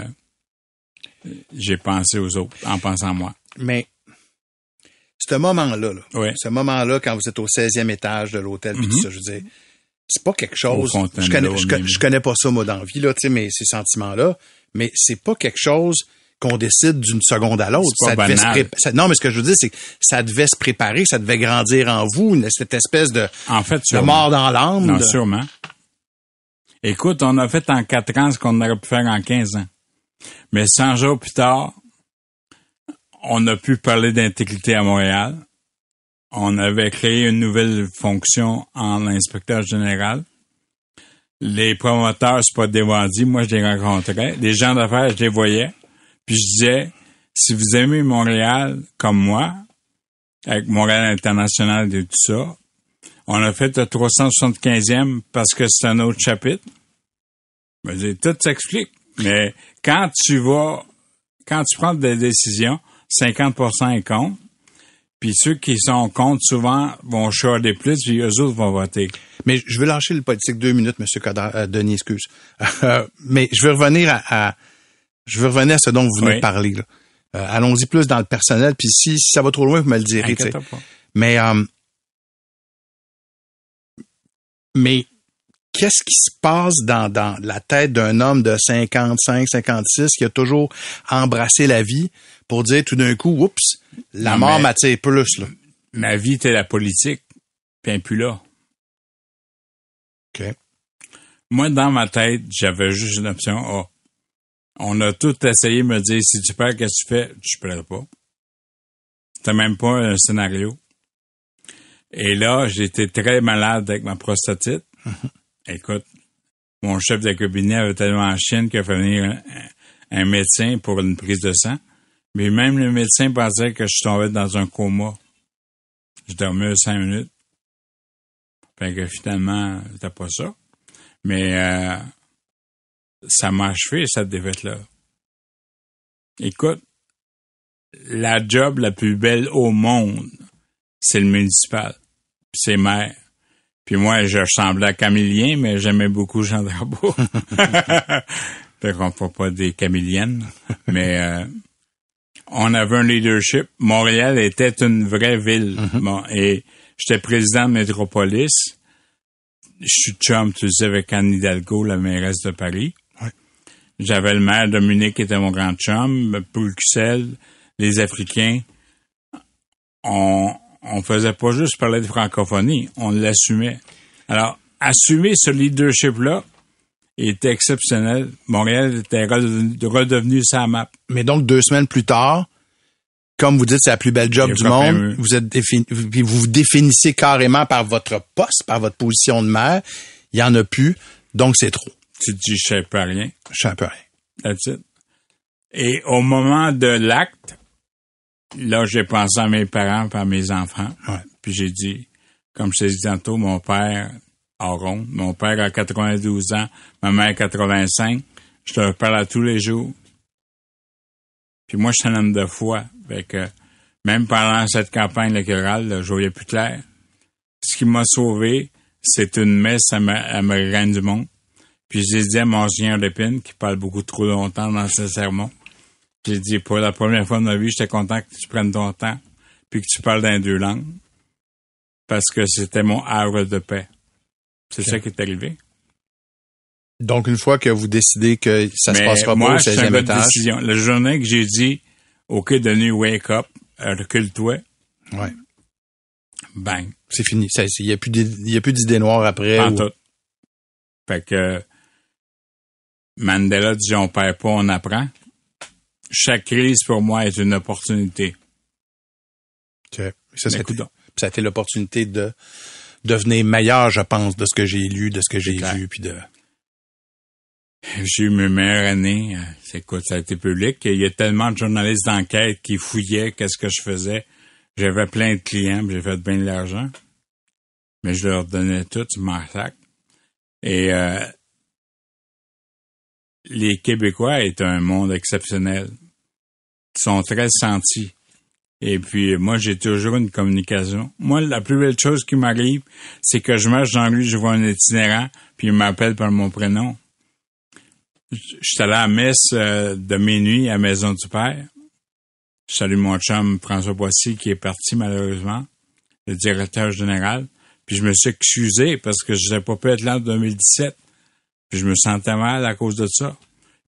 [1.56, 3.34] j'ai pensé aux autres en pensant à moi.
[3.58, 3.86] Mais,
[5.18, 6.28] ce moment-là, là, Oui.
[6.36, 9.42] ce moment-là, quand vous êtes au 16e étage de l'hôtel, tout ça, je veux dire,
[10.08, 10.90] c'est pas quelque chose.
[11.18, 11.88] Je connais, je, connais- même.
[11.88, 14.38] je connais pas ça, moi, dans la vie, là, tu sais, mais ces sentiments-là,
[14.74, 15.96] mais c'est pas quelque chose
[16.40, 17.88] qu'on décide d'une seconde à l'autre.
[18.28, 18.42] Devait se
[18.78, 21.18] ça- non, mais ce que je veux dire, c'est que ça devait se préparer, ça
[21.18, 24.86] devait grandir en vous, cette espèce de, En fait, de mort dans l'âme.
[24.86, 25.40] Non, de- sûrement.
[26.82, 29.66] Écoute, on a fait en quatre ans ce qu'on aurait pu faire en 15 ans.
[30.52, 31.72] Mais 100 jours plus tard,
[33.22, 35.36] on a pu parler d'intégrité à Montréal.
[36.30, 40.24] On avait créé une nouvelle fonction en inspecteur général.
[41.40, 43.24] Les promoteurs, c'est pas des bandits.
[43.24, 44.36] Moi, je les rencontrais.
[44.40, 45.72] Les gens d'affaires, je les voyais.
[46.26, 46.92] Puis je disais,
[47.34, 49.54] si vous aimez Montréal comme moi,
[50.46, 52.56] avec Montréal International et tout ça,
[53.30, 56.64] on a fait le 375e parce que c'est un autre chapitre.
[57.84, 58.90] Je veux dire, tout s'explique.
[59.18, 60.82] Mais quand tu vas,
[61.46, 62.80] quand tu prends des décisions,
[63.20, 64.36] 50% est contre.
[65.20, 69.08] Puis ceux qui sont contre, souvent, vont chialer plus, puis eux autres vont voter.
[69.46, 72.22] Mais je veux lâcher le politique deux minutes, Monsieur Coder, euh, Denis, excuse.
[72.84, 74.56] Euh, mais je veux revenir à, à-
[75.26, 76.36] je veux revenir à ce dont vous venez Oui.
[76.36, 76.74] de parler.
[77.36, 79.98] Euh, Allons-y plus dans le personnel, puis si, si ça va trop loin, vous me
[79.98, 80.36] le direz.
[81.16, 81.36] Mais
[84.78, 85.06] mais
[85.72, 90.30] qu'est-ce qui se passe dans, dans la tête d'un homme de 55, 56 qui a
[90.30, 90.68] toujours
[91.08, 92.10] embrassé la vie
[92.46, 93.78] pour dire tout d'un coup, oups,
[94.12, 95.46] la Non, mort m'attire plus là?
[95.92, 97.22] Ma vie était la politique,
[97.82, 98.40] puis plus là.
[100.34, 100.54] OK.
[101.50, 103.90] Moi, dans ma tête, j'avais juste une option A.
[104.80, 107.34] On a tout essayé de me dire, si tu perds, qu'est-ce que tu fais?
[107.42, 108.04] Je perds pas.
[109.34, 110.76] C'était même pas un scénario.
[112.10, 114.84] Et là, j'étais très malade avec ma prostatite.
[115.66, 116.04] Écoute,
[116.82, 119.42] mon chef de cabinet avait tellement en chienne qu'il a fait venir
[120.10, 121.78] un, médecin pour une prise de sang.
[122.34, 125.14] Mais même le médecin pensait que je tombais dans un coma.
[126.28, 127.30] Je dormais cinq minutes.
[128.78, 130.54] Fait que finalement, c'était pas ça.
[131.24, 131.98] Mais euh,
[133.26, 134.78] ça m'a achevé, cette défaite-là.
[136.38, 136.80] Écoute,
[138.06, 140.30] la job la plus belle au monde,
[141.00, 141.94] c'est le municipal.
[142.52, 143.14] Puis c'est maire.
[143.84, 147.12] Puis moi, je ressemblais à Camillien, mais j'aimais beaucoup Jean Drapeau.
[148.80, 150.44] fait qu'on fait pas des camiliennes.
[150.86, 151.44] mais euh,
[152.50, 153.68] on avait un leadership.
[153.78, 155.78] Montréal était une vraie ville.
[155.94, 156.64] Bon, et
[156.98, 158.76] j'étais président de Métropolis.
[159.80, 162.92] Je suis chum, tu sais, avec Anne Hidalgo, la mairesse de Paris.
[163.22, 163.30] Ouais.
[163.98, 167.30] J'avais le maire Dominique qui était mon grand chum, Bruxelles,
[167.78, 168.60] les Africains.
[170.04, 173.78] On, on faisait pas juste parler de francophonie, on l'assumait.
[174.28, 176.44] Alors, assumer ce leadership-là
[177.16, 178.30] était exceptionnel.
[178.46, 180.90] Montréal était redevenu, sa map.
[181.08, 182.46] Mais donc, deux semaines plus tard,
[183.36, 185.14] comme vous dites, c'est la plus belle job du pas monde.
[185.18, 189.48] Vous êtes défini, puis vous vous définissez carrément par votre poste, par votre position de
[189.48, 189.82] maire.
[190.32, 190.96] Il y en a plus,
[191.34, 191.90] donc c'est trop.
[192.20, 193.30] Tu te dis, je sais pas rien.
[193.50, 193.94] Je sais peu rien.
[194.42, 194.80] That's it.
[195.72, 197.57] Et au moment de l'acte,
[198.56, 200.90] là, j'ai pensé à mes parents à mes enfants.
[201.08, 201.20] Ouais.
[201.42, 202.08] Puis j'ai dit,
[202.54, 204.10] Comme je t'ai dit tantôt, mon père
[204.58, 205.04] a rond.
[205.08, 206.68] Mon père a 92 ans,
[207.02, 208.22] ma mère 85.
[208.64, 209.92] Je te parle à tous les jours.
[211.66, 212.84] Puis moi, je suis un homme de foi.
[213.08, 213.46] Fait que
[214.04, 216.82] même pendant cette campagne électorale, je voyais plus clair.
[217.62, 218.70] Ce qui m'a sauvé,
[219.02, 221.26] c'est une messe à, ma, Reine du Monde.
[221.88, 225.50] Puis j'ai dit à Monseigneur Lépine, qui parle beaucoup trop longtemps dans ses sermons,
[226.28, 228.92] j'ai dit, pour la première fois de ma vie, j'étais content que tu prennes ton
[228.92, 229.18] temps,
[229.70, 230.84] puis que tu parles dans deux langues,
[232.06, 233.88] parce que c'était mon havre de paix.
[234.70, 235.56] C'est ça qui est arrivé.
[237.00, 240.24] Donc, une fois que vous décidez que ça se passera pas au 16e étage.
[240.24, 240.58] Décision.
[240.58, 241.80] La journée que j'ai dit,
[242.28, 243.46] OK, Denis, wake up,
[243.78, 244.58] recule-toi.
[245.12, 245.32] Ouais.
[246.54, 246.90] Bang.
[247.08, 247.46] C'est fini.
[247.78, 249.60] Il n'y a plus d'idées noires après.
[249.60, 249.76] Ou...
[249.76, 249.92] tout.
[251.08, 251.62] Fait que
[253.16, 255.08] Mandela dit on perd pas, on apprend.
[256.10, 258.34] Chaque crise pour moi est une opportunité.
[259.94, 262.32] Ça, ça, ça a été l'opportunité de
[263.04, 266.00] devenir meilleur, je pense, de ce que j'ai lu, de ce que j'ai vu, puis
[266.00, 266.14] de.
[268.04, 269.36] J'ai eu mes meilleures années.
[269.62, 270.78] C'est quoi, ça a été public.
[270.84, 274.26] Il y a tellement de journalistes d'enquête qui fouillaient qu'est-ce que je faisais.
[274.76, 276.88] J'avais plein de clients, j'ai fait bien de l'argent.
[278.04, 279.42] Mais je leur donnais tout, je m'en
[280.62, 281.24] Et euh,
[283.44, 285.88] les Québécois est un monde exceptionnel.
[286.96, 288.12] Ils sont très sentis.
[288.80, 291.12] Et puis, moi, j'ai toujours une communication.
[291.18, 292.82] Moi, la plus belle chose qui m'arrive,
[293.22, 296.48] c'est que je marche dans lui, je vois un itinérant, puis il m'appelle par mon
[296.50, 296.96] prénom.
[298.30, 301.66] Je suis allé à la messe euh, de minuit à la Maison du Père.
[302.70, 305.66] Je salue mon chum François Boissy, qui est parti malheureusement,
[306.26, 307.48] le directeur général.
[307.86, 310.94] Puis je me suis excusé parce que je n'avais pas pu être là en 2017.
[311.68, 313.36] Puis je me sentais mal à cause de ça.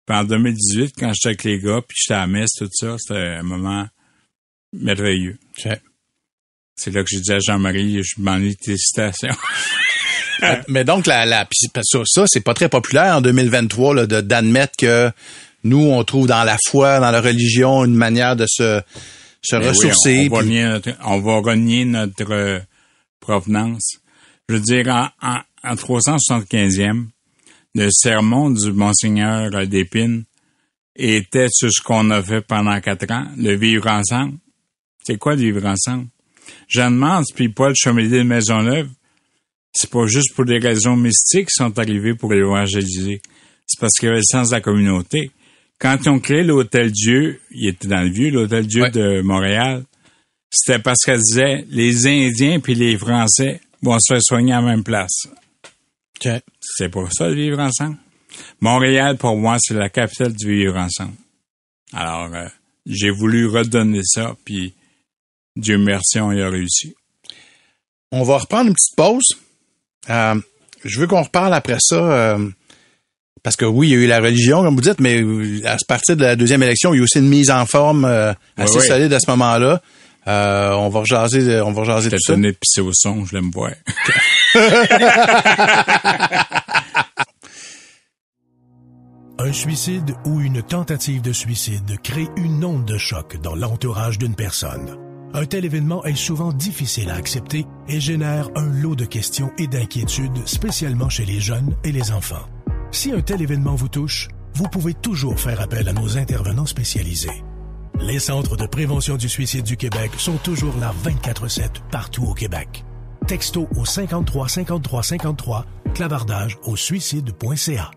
[0.06, 2.96] Puis en 2018, quand j'étais avec les gars, puis j'étais à la messe, tout ça,
[2.98, 3.86] c'était un moment
[4.72, 5.38] merveilleux.
[5.56, 9.36] C'est là que j'ai dit à Jean-Marie, je de tes citations.
[10.68, 11.46] Mais donc, la, la,
[11.82, 15.10] ça, ça c'est pas très populaire en 2023 là, d'admettre que
[15.64, 18.80] nous, on trouve dans la foi, dans la religion, une manière de se,
[19.42, 20.28] se ben ressourcer.
[20.30, 22.58] on, va renier notre, on, va renier notre, euh,
[23.20, 23.98] provenance.
[24.48, 27.08] Je veux dire, en, en, en 375e,
[27.74, 30.24] le sermon du Monseigneur d'Épine
[30.96, 34.38] était sur ce qu'on a fait pendant quatre ans, le vivre ensemble.
[35.04, 36.08] C'est quoi le vivre ensemble?
[36.68, 38.88] Jeanne Mance puis Paul Chomédé de Maisonneuve,
[39.72, 43.22] c'est pas juste pour des raisons mystiques qu'ils sont arrivés pour évangéliser.
[43.66, 45.30] C'est parce qu'il y avait le sens de la communauté.
[45.78, 49.84] Quand ils ont créé l'Hôtel Dieu, il était dans le vieux, l'Hôtel Dieu de Montréal,
[50.50, 54.66] c'était parce qu'elle disait les Indiens puis les Français vont se faire soigner à la
[54.66, 55.28] même place.
[56.60, 57.96] C'est pour ça le vivre ensemble.
[58.60, 61.14] Montréal, pour moi, c'est la capitale du vivre ensemble.
[61.92, 62.46] Alors, euh,
[62.86, 64.74] j'ai voulu redonner ça, puis
[65.56, 66.94] Dieu merci, on y a réussi.
[68.12, 69.36] On va reprendre une petite pause.
[70.08, 70.40] Euh,
[70.84, 72.48] je veux qu'on reparle après ça, euh,
[73.42, 75.22] parce que oui, il y a eu la religion, comme vous dites, mais
[75.64, 78.32] à partir de la deuxième élection, il y a aussi une mise en forme euh,
[78.56, 79.80] assez solide à ce moment-là.
[80.26, 82.34] On va rejaser, on va rejaser tout ça.
[82.36, 83.72] pisser au son, je l'aime voir.
[89.42, 94.34] Un suicide ou une tentative de suicide crée une onde de choc dans l'entourage d'une
[94.34, 94.98] personne.
[95.32, 99.66] Un tel événement est souvent difficile à accepter et génère un lot de questions et
[99.66, 102.46] d'inquiétudes, spécialement chez les jeunes et les enfants.
[102.90, 107.42] Si un tel événement vous touche, vous pouvez toujours faire appel à nos intervenants spécialisés.
[108.02, 112.82] Les centres de prévention du suicide du Québec sont toujours là 24/7 partout au Québec.
[113.26, 117.90] Texto au 53 53 53, clavardage au suicide.ca.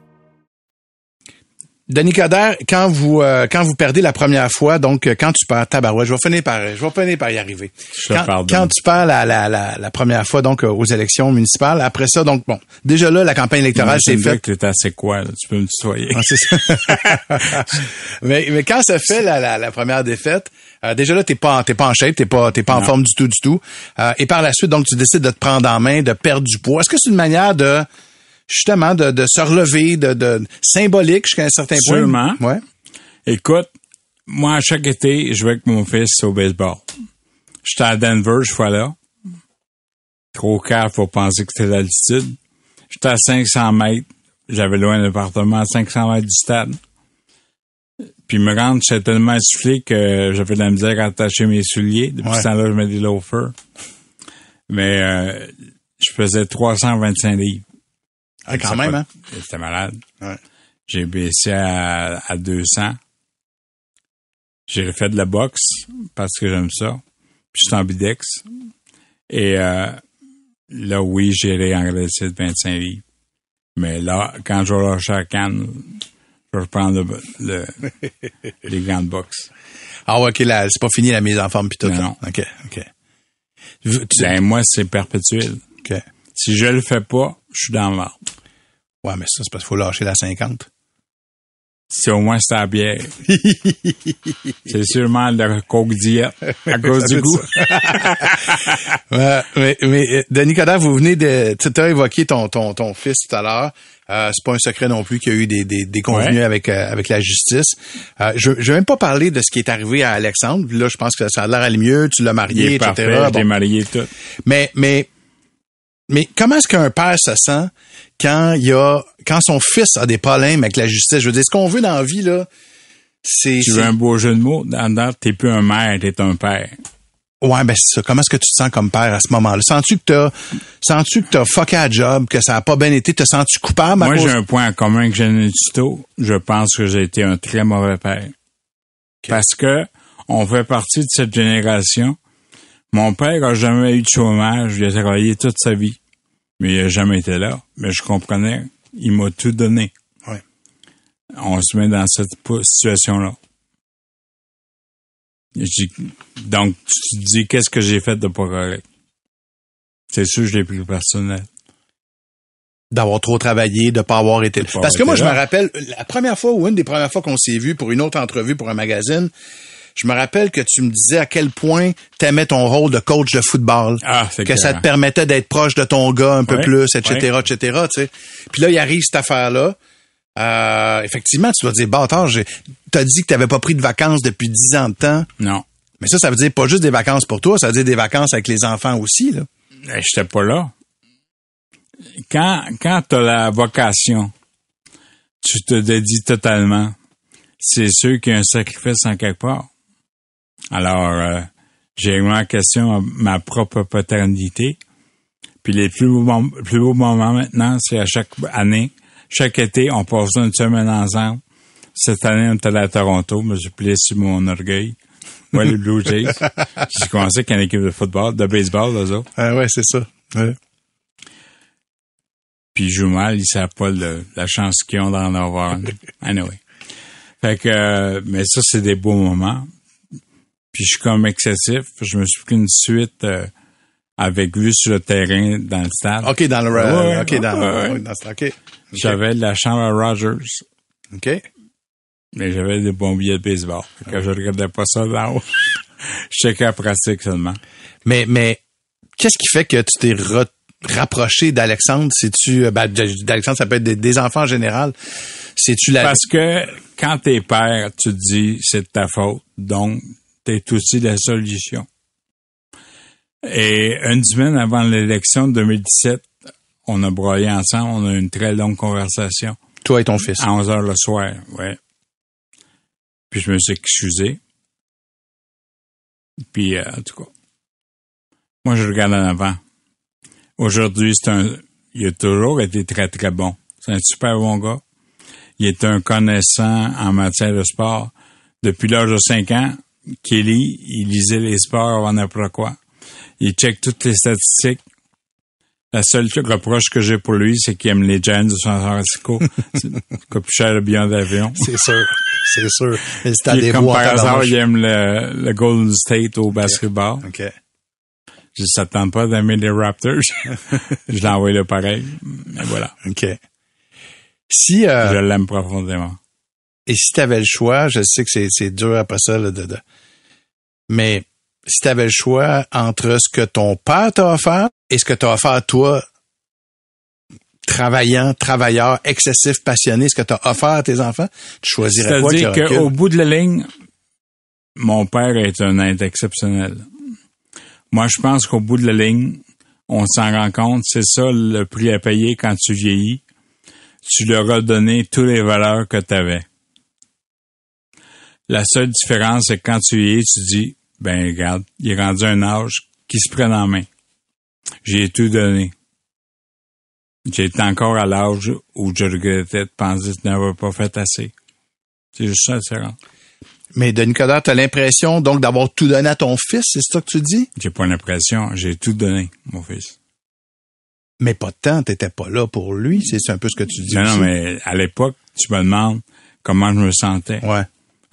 [1.89, 5.45] Denis Coderre, quand vous euh, quand vous perdez la première fois, donc euh, quand tu
[5.45, 7.71] perds tabarouette, je vais finir par je vais finir par y arriver.
[8.07, 11.81] quand, quand, tu perds la, la, la, la, première fois donc euh, aux élections municipales,
[11.81, 14.39] après ça donc bon, déjà là la campagne électorale s'est faite.
[14.39, 16.07] que t'es assez quoi, tu peux me tutoyer.
[16.15, 17.65] Ah, ça.
[18.21, 20.51] mais mais quand ça fait la, la, première défaite,
[20.95, 23.13] déjà là t'es pas t'es pas en shape, t'es pas t'es pas en forme du
[23.13, 23.59] tout du tout.
[24.17, 26.59] et par la suite donc tu décides de te prendre en main, de perdre du
[26.59, 26.79] poids.
[26.79, 27.83] Est-ce que c'est une manière de
[28.47, 32.01] justement de, de se relever, de, de symbolique jusqu'à un certain point.
[32.39, 32.59] Ouais.
[33.25, 33.69] Écoute,
[34.25, 36.75] moi, à chaque été, je vais avec mon fils au baseball.
[37.63, 38.93] J'étais à Denver, je suis là.
[40.33, 42.35] Trop calme pour penser que c'était l'altitude.
[42.89, 44.07] J'étais à 500 mètres.
[44.49, 46.73] J'avais loin l'appartement à 500 mètres du stade.
[48.27, 52.11] Puis me rendre, j'étais tellement essoufflé que j'avais de la misère à attacher mes souliers.
[52.11, 53.51] Depuis ce temps-là, je mets des loafers.
[54.69, 55.47] Mais euh,
[55.99, 57.65] je faisais 325 livres.
[58.45, 59.05] Ah, quand même, hein?
[59.33, 59.95] J'étais malade.
[60.87, 62.93] J'ai baissé à, à 200.
[64.67, 65.61] J'ai refait de la boxe
[66.15, 66.99] parce que j'aime ça.
[67.51, 68.25] Puis je suis en bidex.
[69.29, 69.91] Et euh,
[70.69, 73.03] là, oui, j'irai engraisser de 25 livres.
[73.77, 75.67] Mais là, quand je vais lâcher la canne,
[76.53, 77.03] je vais reprendre
[77.39, 79.49] le, le- les gants de boxe.
[80.05, 81.89] Ah ouais, ok, là, c'est pas fini la mise en forme pis tout.
[81.89, 82.17] Non, non.
[82.27, 82.79] OK, OK.
[83.81, 85.55] Tu- Ben, moi, c'est perpétuel.
[85.79, 85.93] OK.
[86.33, 88.17] Si je le fais pas, je suis dans le marbre.
[89.03, 90.69] Ouais, mais ça, c'est parce qu'il faut lâcher la 50.
[91.95, 92.97] C'est au moins c'est la bière.
[94.65, 96.33] c'est sûrement le coke diète
[96.65, 97.39] à cause du goût.
[99.11, 101.55] Ouais, mais, mais euh, Denis Coderre, vous venez de...
[101.59, 103.71] Tu as évoqué ton, ton, ton fils tout à l'heure.
[104.09, 106.37] Euh, c'est pas un secret non plus qu'il y a eu des, des, des convenus
[106.37, 106.43] Ouais.
[106.43, 107.75] avec, euh, avec la justice.
[108.21, 110.65] Euh, je je vais même pas parler de ce qui est arrivé à Alexandre.
[110.71, 112.09] Là, je pense que ça a l'air à aller mieux.
[112.11, 112.85] Tu l'as Il marié, est etc.
[112.87, 113.37] parfait, je Bon.
[113.37, 113.99] l'ai marié tout.
[114.47, 115.09] Mais, mais,
[116.13, 117.65] mais comment est-ce qu'un père se sent
[118.21, 121.19] quand il a, quand son fils a des problèmes avec la justice?
[121.19, 122.45] Je veux dire, ce qu'on veut dans la vie, là,
[123.23, 124.63] c'est, Tu veux un beau jeu de mots?
[124.65, 126.69] Dans, t'es plus un mère, t'es un père.
[127.41, 128.01] ouais, ben, c'est ça.
[128.03, 129.61] Comment est-ce que tu te sens comme père à ce moment-là?
[129.61, 130.29] Sens-tu que t'as,
[130.85, 133.13] sens-tu que t'as fucké à job, que ça a pas bien été?
[133.13, 136.05] Te sens-tu coupable à Moi, cause- j'ai un point en commun avec Jeanne Tito.
[136.17, 138.27] Je pense que j'ai été un très mauvais père.
[139.27, 139.83] Parce que
[140.27, 142.17] on fait partie de cette génération.
[142.91, 144.75] Mon père a jamais eu de chômage.
[144.77, 145.95] Il a travaillé toute sa vie.
[146.63, 147.61] Mais il a jamais été là.
[147.75, 148.63] Mais je comprenais.
[148.93, 149.91] Il m'a tout donné.
[150.27, 150.41] Ouais.
[151.35, 152.29] On se met dans cette
[152.61, 153.35] situation-là.
[156.45, 158.85] Donc, tu te dis, qu'est-ce que j'ai fait de pas correct?
[160.09, 161.43] C'est sûr, je l'ai pris personnel.
[162.93, 164.63] d'avoir trop travaillé, de pas avoir été.
[164.63, 167.21] pas Parce que moi, je me rappelle, la première fois ou une des premières fois
[167.21, 169.29] qu'on s'est vu pour une autre entrevue pour un magazine,
[169.95, 173.31] je me rappelle que tu me disais à quel point t'aimais ton rôle de coach
[173.33, 173.97] de football.
[174.03, 174.77] Ah, c'est que ça écœurant.
[174.79, 177.39] te permettait d'être proche de ton gars un peu Ouais, plus, etc., ouais.
[177.41, 178.09] etc., tu sais.
[178.51, 179.75] Puis là, il arrive cette affaire-là.
[180.39, 182.27] Euh, effectivement, tu vas dire, bâtard,
[182.91, 185.25] t'as dit que t'avais pas pris de vacances depuis dix ans de temps.
[185.39, 185.63] Non.
[186.01, 187.95] Mais ça, ça veut dire pas juste des vacances pour toi, ça veut dire des
[187.95, 189.41] vacances avec les enfants aussi, là.
[189.85, 190.71] Ben, j'étais pas là.
[192.31, 194.31] Quand, quand t'as la vocation,
[195.45, 196.93] tu te dédies totalement.
[197.59, 199.67] C'est sûr qu'il y a un sacrifice en quelque part.
[200.71, 201.41] Alors, euh,
[201.97, 204.77] j'ai remis en question ma propre paternité.
[205.61, 208.91] Puis les plus beaux, mom- plus beaux moments maintenant, c'est à chaque année,
[209.29, 211.39] chaque été, on passe une semaine ensemble.
[211.93, 214.95] Cette année, on est allé à Toronto, mais je plais sur mon orgueil.
[215.53, 216.25] Moi, les Blue Jays.
[216.99, 219.31] J'ai commencé avec une équipe de football, de baseball, eux autres.
[219.37, 220.05] Ah ouais, c'est ça.
[220.35, 220.55] Ouais.
[222.73, 225.77] puis ils jouent mal, ils savent pas le- la chance qu'ils ont d'en avoir.
[226.21, 226.59] Anyway.
[227.39, 229.67] Fait que, euh, mais ça, c'est des beaux moments.
[230.73, 231.83] Puis je suis comme excessif.
[232.01, 233.45] Je me suis pris une suite euh,
[234.17, 236.25] avec vue sur le terrain dans le stade.
[236.27, 237.89] OK, dans le, Ouais, OK, dans, ouais, ouais.
[237.93, 238.53] ouais, dans ce- OK.
[238.91, 240.43] J'avais de la chambre à Rogers,
[241.13, 241.29] OK.
[242.35, 243.81] mais j'avais des bons billets de baseball.
[244.09, 245.41] Que je regardais pas ça là haut.
[246.29, 247.53] Je checkais la pratique seulement.
[248.05, 248.59] Mais, mais,
[249.17, 250.45] qu'est-ce qui fait que tu t'es re-
[250.83, 252.11] rapproché d'Alexandre?
[252.13, 254.91] C'est-tu, euh, ben, d'Alexandre, ça peut être des, des enfants en général.
[255.55, 256.65] C'est-tu la, Parce que
[256.99, 260.01] quand t'es père, tu te dis c'est de ta faute, donc
[260.43, 261.85] t'es aussi la solution.
[263.43, 266.23] Et une semaine avant l'élection de 2017,
[266.87, 270.39] on a broyé ensemble, on a eu une très longue conversation toi et ton fils?
[270.41, 271.77] à 11 heures le soir, ouais.
[273.29, 274.39] Puis je me suis excusé.
[276.51, 277.29] Puis, euh, en tout cas,
[278.65, 279.55] moi, je regarde en avant.
[280.57, 281.49] Aujourd'hui, c'est un,
[281.93, 283.55] il a toujours été très, très bon.
[283.79, 284.79] C'est un super bon gars.
[285.59, 288.11] Il est un connaissant en matière de sport.
[288.63, 289.73] Depuis l'âge de 5 ans,
[290.23, 292.75] Kelly, il lisait les sports avant n'importe quoi.
[293.39, 294.79] Il check toutes les statistiques.
[295.93, 299.39] La seule reproche que j'ai pour lui, c'est qu'il aime les Giants de San Francisco.
[299.75, 299.89] C'est-
[300.29, 301.53] coûte plus cher le billet d'avion.
[301.55, 302.03] C'est sûr.
[302.53, 302.97] C'est sûr.
[303.23, 307.19] Mais Puis, des comme par hasard, il aime le, le Golden State au basketball.
[307.27, 307.43] OK.
[308.55, 310.19] Je ne tente pas d'aimer les Raptors.
[311.07, 312.03] je l'ai envoyé là pareil.
[312.23, 312.95] Mais voilà.
[313.05, 313.25] OK.
[314.51, 316.15] Si, euh, Je l'aime profondément.
[316.87, 319.77] Et si t'avais le choix, je sais que c'est, dur après ça, là, de, de-
[320.89, 321.23] mais
[321.65, 325.33] si t'avais le choix entre ce que ton père t'a offert et ce que t'as
[325.33, 326.03] offert toi,
[327.65, 331.27] travaillant, travailleur, excessif, passionné, ce que t'as offert à tes enfants,
[331.61, 333.65] tu choisirais quoi C'est-à-dire qu'au bout de la ligne,
[334.75, 336.75] mon père est un être exceptionnel.
[337.91, 339.39] Moi, je pense qu'au bout de la ligne,
[339.87, 343.21] on s'en rend compte, c'est ça le prix à payer quand tu vieillis.
[344.09, 346.41] Tu leur as donné toutes les valeurs que tu avais.
[348.49, 352.23] La seule différence, c'est que quand tu vieillis, tu dis, ben regarde, il est rendu
[352.25, 353.83] un âge qui se prenne en main.
[354.83, 355.71] J'ai tout donné.
[357.31, 361.31] J'étais encore à l'âge où je regrettais de penser que je n'avais pas fait assez.
[362.11, 362.95] C'est juste ça, c'est différent.
[363.75, 367.07] Mais Denis Coderre, t'as l'impression donc d'avoir tout donné à ton fils, c'est ça que
[367.09, 367.49] tu dis?
[367.59, 369.99] J'ai pas l'impression, j'ai tout donné, mon fils.
[371.19, 373.95] Mais pas tant, t'étais pas là pour lui, c'est un peu ce que tu dis
[373.95, 374.11] Non, aussi.
[374.11, 376.01] non, mais à l'époque, tu me demandes
[376.43, 377.43] comment je me sentais.
[377.43, 377.63] Ouais.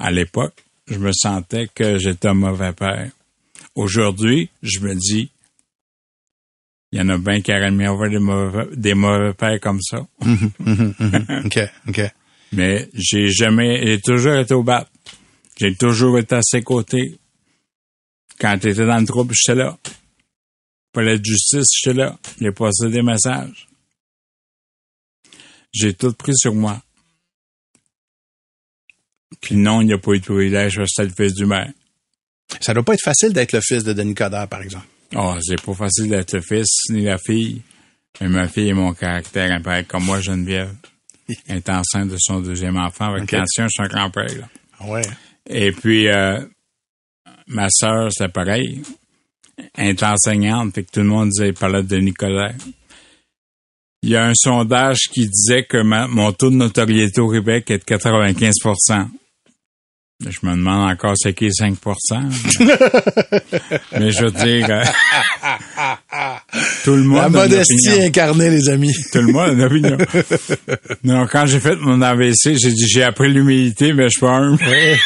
[0.01, 0.55] À l'époque,
[0.89, 3.11] je me sentais que j'étais un mauvais père.
[3.75, 5.31] Aujourd'hui, je me dis,
[6.91, 10.07] il y en a bien qui auraient des mauvais, des mauvais pères comme ça.
[10.25, 11.43] Mhm, mhm.
[11.45, 12.01] OK, OK.
[12.53, 14.89] Mais j'ai jamais, j'ai toujours été au bat.
[15.59, 17.19] J'ai toujours été à ses côtés.
[18.41, 19.79] Quand tu étais dans le trouble, j'étais là.
[20.93, 22.19] Palais de justice, j'étais là.
[22.41, 23.69] J'ai passé des messages.
[25.73, 26.83] J'ai tout pris sur moi.
[29.41, 31.47] Puis non, il n'y a pas eu de privilège, parce que c'était le fils du
[31.47, 31.71] maire.
[32.61, 34.87] Ça doit pas être facile d'être le fils de Denis Coderre, par exemple.
[35.15, 37.63] Oh, c'est pas facile d'être le fils ni la fille.
[38.21, 40.75] Mais ma fille a mon caractère un peu comme moi, Geneviève.
[41.47, 43.33] Elle est enceinte de son deuxième enfant avec Ok.
[43.33, 44.27] l'ancien, un grand-père.
[44.37, 44.87] là.
[44.87, 45.03] Ouais.
[45.49, 46.41] Et puis, euh,
[47.47, 48.83] ma sœur, c'est pareil.
[49.77, 52.53] Elle est enseignante, fait que tout le monde disait, parlait de Nicolas.
[54.03, 57.71] Il y a un sondage qui disait que ma- mon taux de notoriété au Québec
[57.71, 59.09] est de 95%
[60.27, 61.77] Je me demande encore c'est qui est 5%
[63.99, 64.85] Mais je veux dire, euh,
[66.85, 68.93] tout le monde La modestie incarnée, les amis.
[69.13, 69.99] Tout le monde a une opinion.
[71.05, 74.31] non, quand j'ai fait mon AVC, j'ai dit, j'ai appris l'humilité, mais je suis pas
[74.33, 74.63] humble.
[74.65, 74.97] Ouais,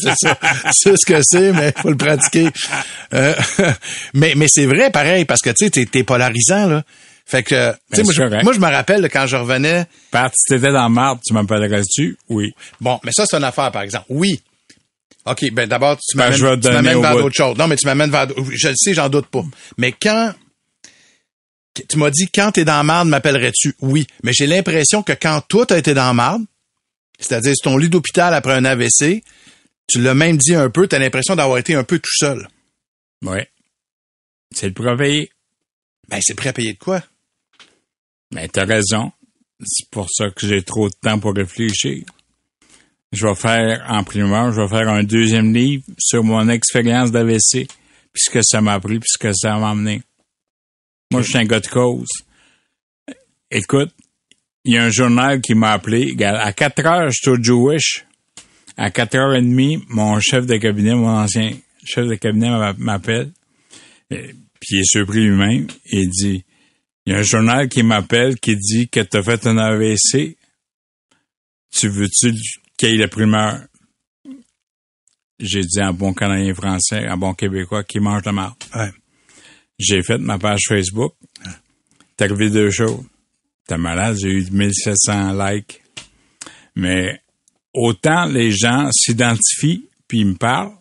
[0.00, 0.38] c'est ça.
[0.72, 2.48] C'est ce que c'est, mais faut le pratiquer.
[3.12, 3.34] Euh,
[4.14, 6.82] mais mais c'est vrai, pareil, parce que tu sais, t'es- t'es polarisant, là.
[7.28, 8.44] Fait que, Ben, moi, c'est je- correct.
[8.44, 9.86] moi, je me rappelle quand je revenais.
[10.12, 12.16] Pat, si t'étais dans marde, tu m'appellerais-tu?
[12.28, 12.54] Oui.
[12.80, 14.06] Bon, mais ça, c'est une affaire, par exemple.
[14.08, 14.40] Oui.
[15.24, 17.58] OK, ben d'abord, tu Ben, m'amènes tu au vers d'autres choses.
[17.58, 18.28] Non, mais tu m'amènes vers...
[18.28, 19.42] d'autres- Je le sais, j'en doute pas.
[19.76, 20.32] Mais quand...
[21.88, 23.74] Tu m'as dit, quand t'es dans marde, m'appellerais-tu?
[23.80, 24.06] Oui.
[24.22, 26.42] Mais j'ai l'impression que quand toi, t'as été dans marde,
[27.18, 29.22] c'est-à-dire sur ton lit d'hôpital après un AVC,
[29.88, 32.48] tu l'as même dit un peu, t'as l'impression d'avoir été un peu tout seul.
[33.22, 33.38] Oui.
[34.54, 35.30] C'est le préveillé.
[36.08, 37.02] Ben, c'est prêt à payer de quoi?
[38.36, 39.10] Mais t'as raison.
[39.64, 42.04] C'est pour ça que j'ai trop de temps pour réfléchir.
[43.12, 47.66] Je vais faire, en primeur, je vais faire un deuxième livre sur mon expérience d'AVC,
[48.12, 50.02] puis ce que ça m'a appris, puis ce que ça m'a amené.
[51.10, 52.08] Moi, je suis un gars de cause.
[53.50, 53.94] Écoute,
[54.64, 56.14] il y a un journal qui m'a appelé.
[56.22, 58.04] À 4 heures, je suis au Jewish.
[58.76, 61.52] À 4 heures et demie, mon chef de cabinet, mon ancien
[61.84, 63.32] chef de cabinet m'a- m'appelle.
[64.10, 64.28] Puis
[64.70, 65.68] il est surpris lui-même.
[65.90, 66.44] Il dit,
[67.06, 70.36] il y a un journal qui m'appelle qui dit que tu as fait un AVC.
[71.70, 72.32] Tu veux-tu
[72.76, 73.60] qu'il y ait la primeur?
[75.38, 78.56] J'ai dit un bon Canadien français, un bon Québécois qui mange de marde.
[78.74, 78.90] Ouais.
[79.78, 81.14] J'ai fait ma page Facebook.
[82.16, 83.04] T'es arrivé deux choses.
[83.68, 85.82] T'es malade, j'ai eu 1700 likes.
[86.74, 87.20] Mais
[87.72, 90.74] autant les gens s'identifient puis ils me parlent,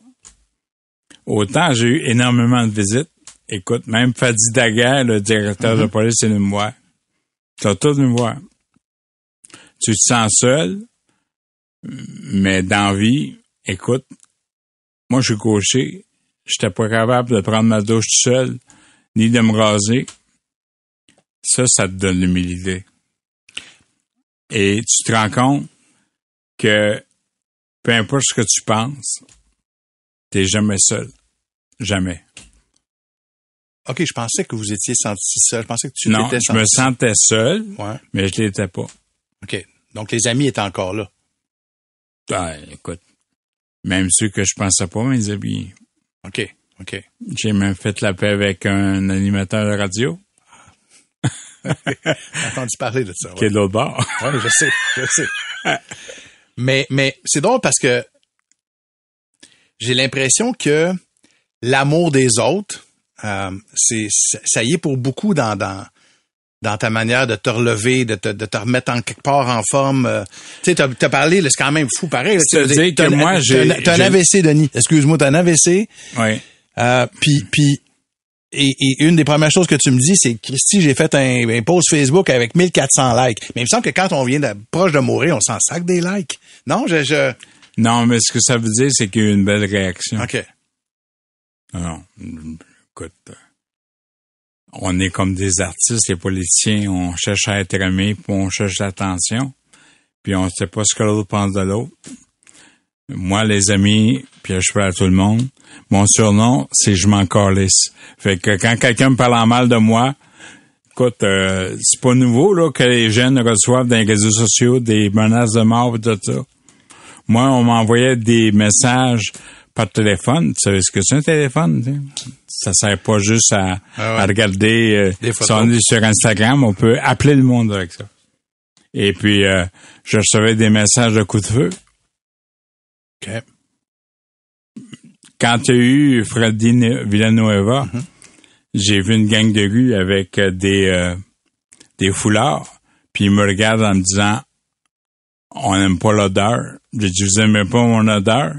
[1.25, 3.09] autant j'ai eu énormément de visites.
[3.47, 6.73] Écoute, même Fadi Daguerre, le directeur de police, est venu me voir.
[7.57, 8.37] T'as tout venu me voir.
[9.79, 10.81] Tu te sens seul,
[11.83, 14.05] mais dans vie, écoute,
[15.09, 16.05] moi je suis gaucher,
[16.45, 18.59] j'étais pas capable de prendre ma douche tout seul,
[19.15, 20.07] ni de me raser.
[21.43, 22.83] Ça, ça te donne l'humilité.
[24.49, 25.67] Et tu te rends compte
[26.57, 27.03] que
[27.83, 29.23] peu importe ce que tu penses,
[30.31, 31.11] t'es jamais seul.
[31.79, 32.24] Jamais.
[33.87, 35.61] OK, je pensais que vous étiez senti seul.
[35.63, 37.95] Je pensais que tu non, t'étais je me senti sentais seul, Ouais.
[38.13, 38.87] mais je l'étais pas.
[39.43, 39.65] OK.
[39.93, 41.09] Donc, les amis étaient encore là.
[42.31, 43.01] Ah, écoute,
[43.83, 45.71] même ceux que je pensais pas, mes amis.
[46.25, 46.55] OK.
[46.81, 47.03] OK.
[47.37, 50.19] J'ai même fait la paix avec un animateur de radio
[51.63, 53.29] J'ai entendu parler de ça.
[53.29, 53.35] ouais.
[53.35, 53.97] qui est de l'autre bord.
[54.23, 55.27] Oui, je sais, je sais.
[56.57, 58.05] mais mais c'est drôle parce que
[59.79, 60.91] j'ai l'impression que
[61.61, 62.84] l'amour des autres,
[63.25, 65.85] euh, c'est ça y est pour beaucoup dans dans
[66.61, 69.61] dans ta manière de te relever, de te, de te remettre en quelque part en
[69.69, 70.05] forme.
[70.07, 70.23] euh.
[70.63, 72.39] tu sais, t'as as parlé, c'est quand même fou pareil.
[72.41, 74.69] C'est-à-dire t'as que un- moi, t'as j'ai- un- T'as un j'ai- AVC, Denis.
[74.73, 75.87] Excuse-moi, t'as un AVC.
[76.17, 76.41] oui.
[76.77, 77.79] Euh, puis, puis
[78.51, 81.47] et, et une des premières choses que tu me dis, c'est Christy, j'ai fait un,
[81.49, 83.41] un post Facebook avec 1400 likes.
[83.55, 85.85] Mais il me semble que quand on vient de, proche de mourir, on s'en sac
[85.85, 86.39] des likes.
[86.67, 87.31] Non, je, je...
[87.77, 90.19] Non, mais ce que ça veut dire, c'est qu'il y a eu une belle réaction.
[90.21, 90.43] OK.
[91.73, 92.01] Non.
[92.97, 93.35] Écoute,
[94.71, 98.79] on est comme des artistes, les politiciens, on cherche à être aimé, puis on cherche
[98.79, 99.51] l'attention,
[100.23, 101.91] puis on sait pas ce que l'autre pense de l'autre.
[103.09, 105.41] Moi, les amis, puis je parle à tout le monde,
[105.89, 107.91] mon surnom, c'est je m'en calisse.
[108.17, 110.15] Fait que quand quelqu'un me parle en mal de moi,
[110.91, 115.09] écoute, euh, c'est pas nouveau là que les jeunes reçoivent dans les réseaux sociaux des
[115.09, 116.45] menaces de mort et tout ça.
[117.27, 119.33] Moi, on m'envoyait des messages
[119.75, 120.53] par téléphone.
[120.53, 122.09] Tu savais ce que c'est un téléphone?
[122.57, 124.21] Ça sert pas juste à, Ah ouais.
[124.21, 125.57] à regarder euh, si photos.
[125.61, 128.07] on est sur Instagram, on peut appeler le monde avec ça.
[128.93, 129.65] Et puis, euh,
[130.05, 131.69] je recevais des messages de coups de feu.
[133.27, 133.29] OK.
[135.39, 136.71] Quand il y a eu Freddy
[137.05, 138.03] Villanueva, Mhm.
[138.73, 141.15] j'ai vu une gang de rue avec euh, des, euh,
[141.97, 142.79] des foulards,
[143.11, 144.41] puis ils me regardent en me disant
[145.57, 146.59] On n'aime pas l'odeur.
[146.97, 148.55] J'ai dit Vous aimez pas mon odeur?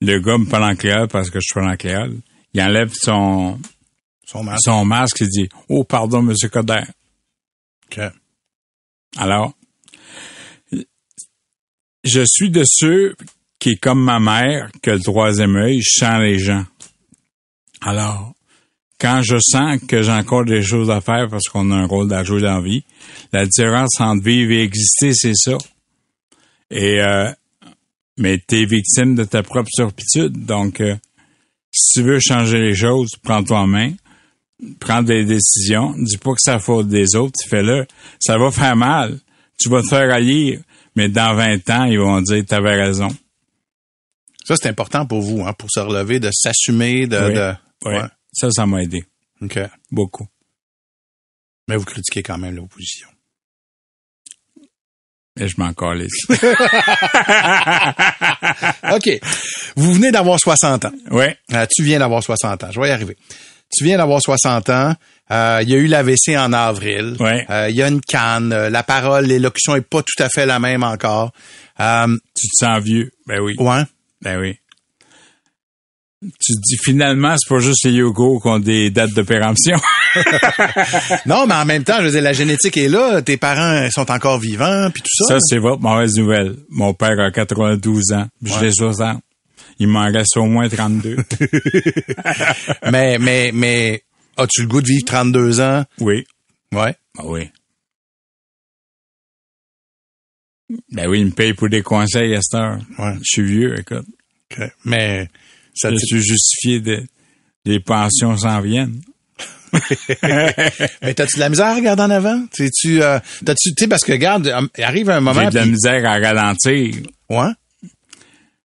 [0.00, 2.16] Le gars me parle en créole parce que je suis en créole.
[2.54, 3.58] Il enlève son,
[4.24, 4.64] Son masque.
[4.64, 6.84] son masque et dit Oh, pardon, monsieur Coder.
[7.86, 8.00] OK.
[9.16, 9.52] Alors,
[12.04, 13.16] je suis de ceux
[13.58, 16.64] qui, est comme ma mère, que le troisième œil, je sens les gens.
[17.80, 18.34] Alors,
[19.00, 22.12] quand je sens que j'ai encore des choses à faire parce qu'on a un rôle
[22.12, 22.84] à jouer dans la vie,
[23.32, 25.58] la différence entre vivre et exister, c'est ça.
[26.70, 27.30] Et euh,
[28.16, 30.44] mais t'es victime de ta propre turpitude.
[30.44, 30.96] Donc, euh,
[31.74, 33.92] si tu veux changer les choses, prends-toi en main,
[34.80, 35.94] prends des décisions.
[35.98, 37.86] Dis pas que c'est la faute des autres, fais-le.
[38.20, 39.18] Ça va faire mal.
[39.58, 40.60] Tu vas te faire haïr,
[40.96, 43.08] mais dans 20 ans, ils vont dire t'avais raison.
[44.44, 47.34] Ça, c'est important pour vous, hein, pour se relever, de s'assumer, de, Oui.
[47.34, 47.54] de-
[47.88, 48.02] Ouais.
[48.02, 48.08] Ouais.
[48.32, 49.04] Ça, ça m'a aidé.
[49.42, 49.58] OK.
[49.90, 50.26] Beaucoup.
[51.68, 53.08] Mais vous critiquez quand même l'opposition.
[55.40, 56.12] Et je m'en calisse.
[58.92, 59.10] OK.
[59.76, 60.92] Vous venez d'avoir 60 ans.
[61.10, 61.36] ouais.
[61.52, 62.68] Euh, tu viens d'avoir 60 ans.
[62.70, 63.16] Je vais y arriver.
[63.76, 64.94] Tu viens d'avoir 60 ans.
[65.30, 67.16] Euh, il y a eu l'AVC en avril.
[67.18, 67.44] Ouais.
[67.50, 68.52] Euh, il y a une canne.
[68.52, 71.32] Euh, La parole, l'élocution est pas tout à fait la même encore.
[71.80, 72.06] Euh,
[72.36, 73.10] Tu te sens vieux.
[73.26, 73.54] Ben oui.
[73.58, 73.82] ouais.
[74.22, 74.56] Ben oui.
[76.40, 79.76] Tu te dis finalement, c'est pas juste les yogos qui ont des dates de péremption.
[81.26, 83.20] Non, mais en même temps, je veux dire, la génétique est là.
[83.20, 85.34] Tes parents sont encore vivants, puis tout ça.
[85.34, 86.54] Ça, c'est votre mauvaise nouvelle.
[86.68, 88.26] Mon père a 92 ans.
[88.42, 88.58] puis Ouais.
[88.60, 89.20] J'ai 60.
[89.80, 91.16] Il m'en reste au moins 32.
[92.92, 94.02] mais, mais, mais,
[94.36, 95.84] as-tu le goût de vivre 32 ans?
[96.00, 96.24] oui.
[96.72, 96.94] Ouais.
[97.18, 97.50] Ah oui.
[100.90, 102.78] Ben oui, il me paye pour des conseils à cette heure.
[102.98, 103.14] Ouais.
[103.18, 104.06] Je suis vieux, écoute.
[104.50, 104.64] OK.
[104.84, 105.28] Mais,
[105.74, 107.02] ça Je te- suis justifié de,
[107.64, 109.00] des pensions s'en viennent.
[110.22, 112.46] mais t'as-tu de la misère à regarder en avant?
[112.52, 115.42] Tu, tu, euh, t'as-tu, tu sais, parce que regarde, euh, arrive un moment.
[115.42, 116.94] J'ai de la misère à ralentir.
[117.30, 117.50] ouais.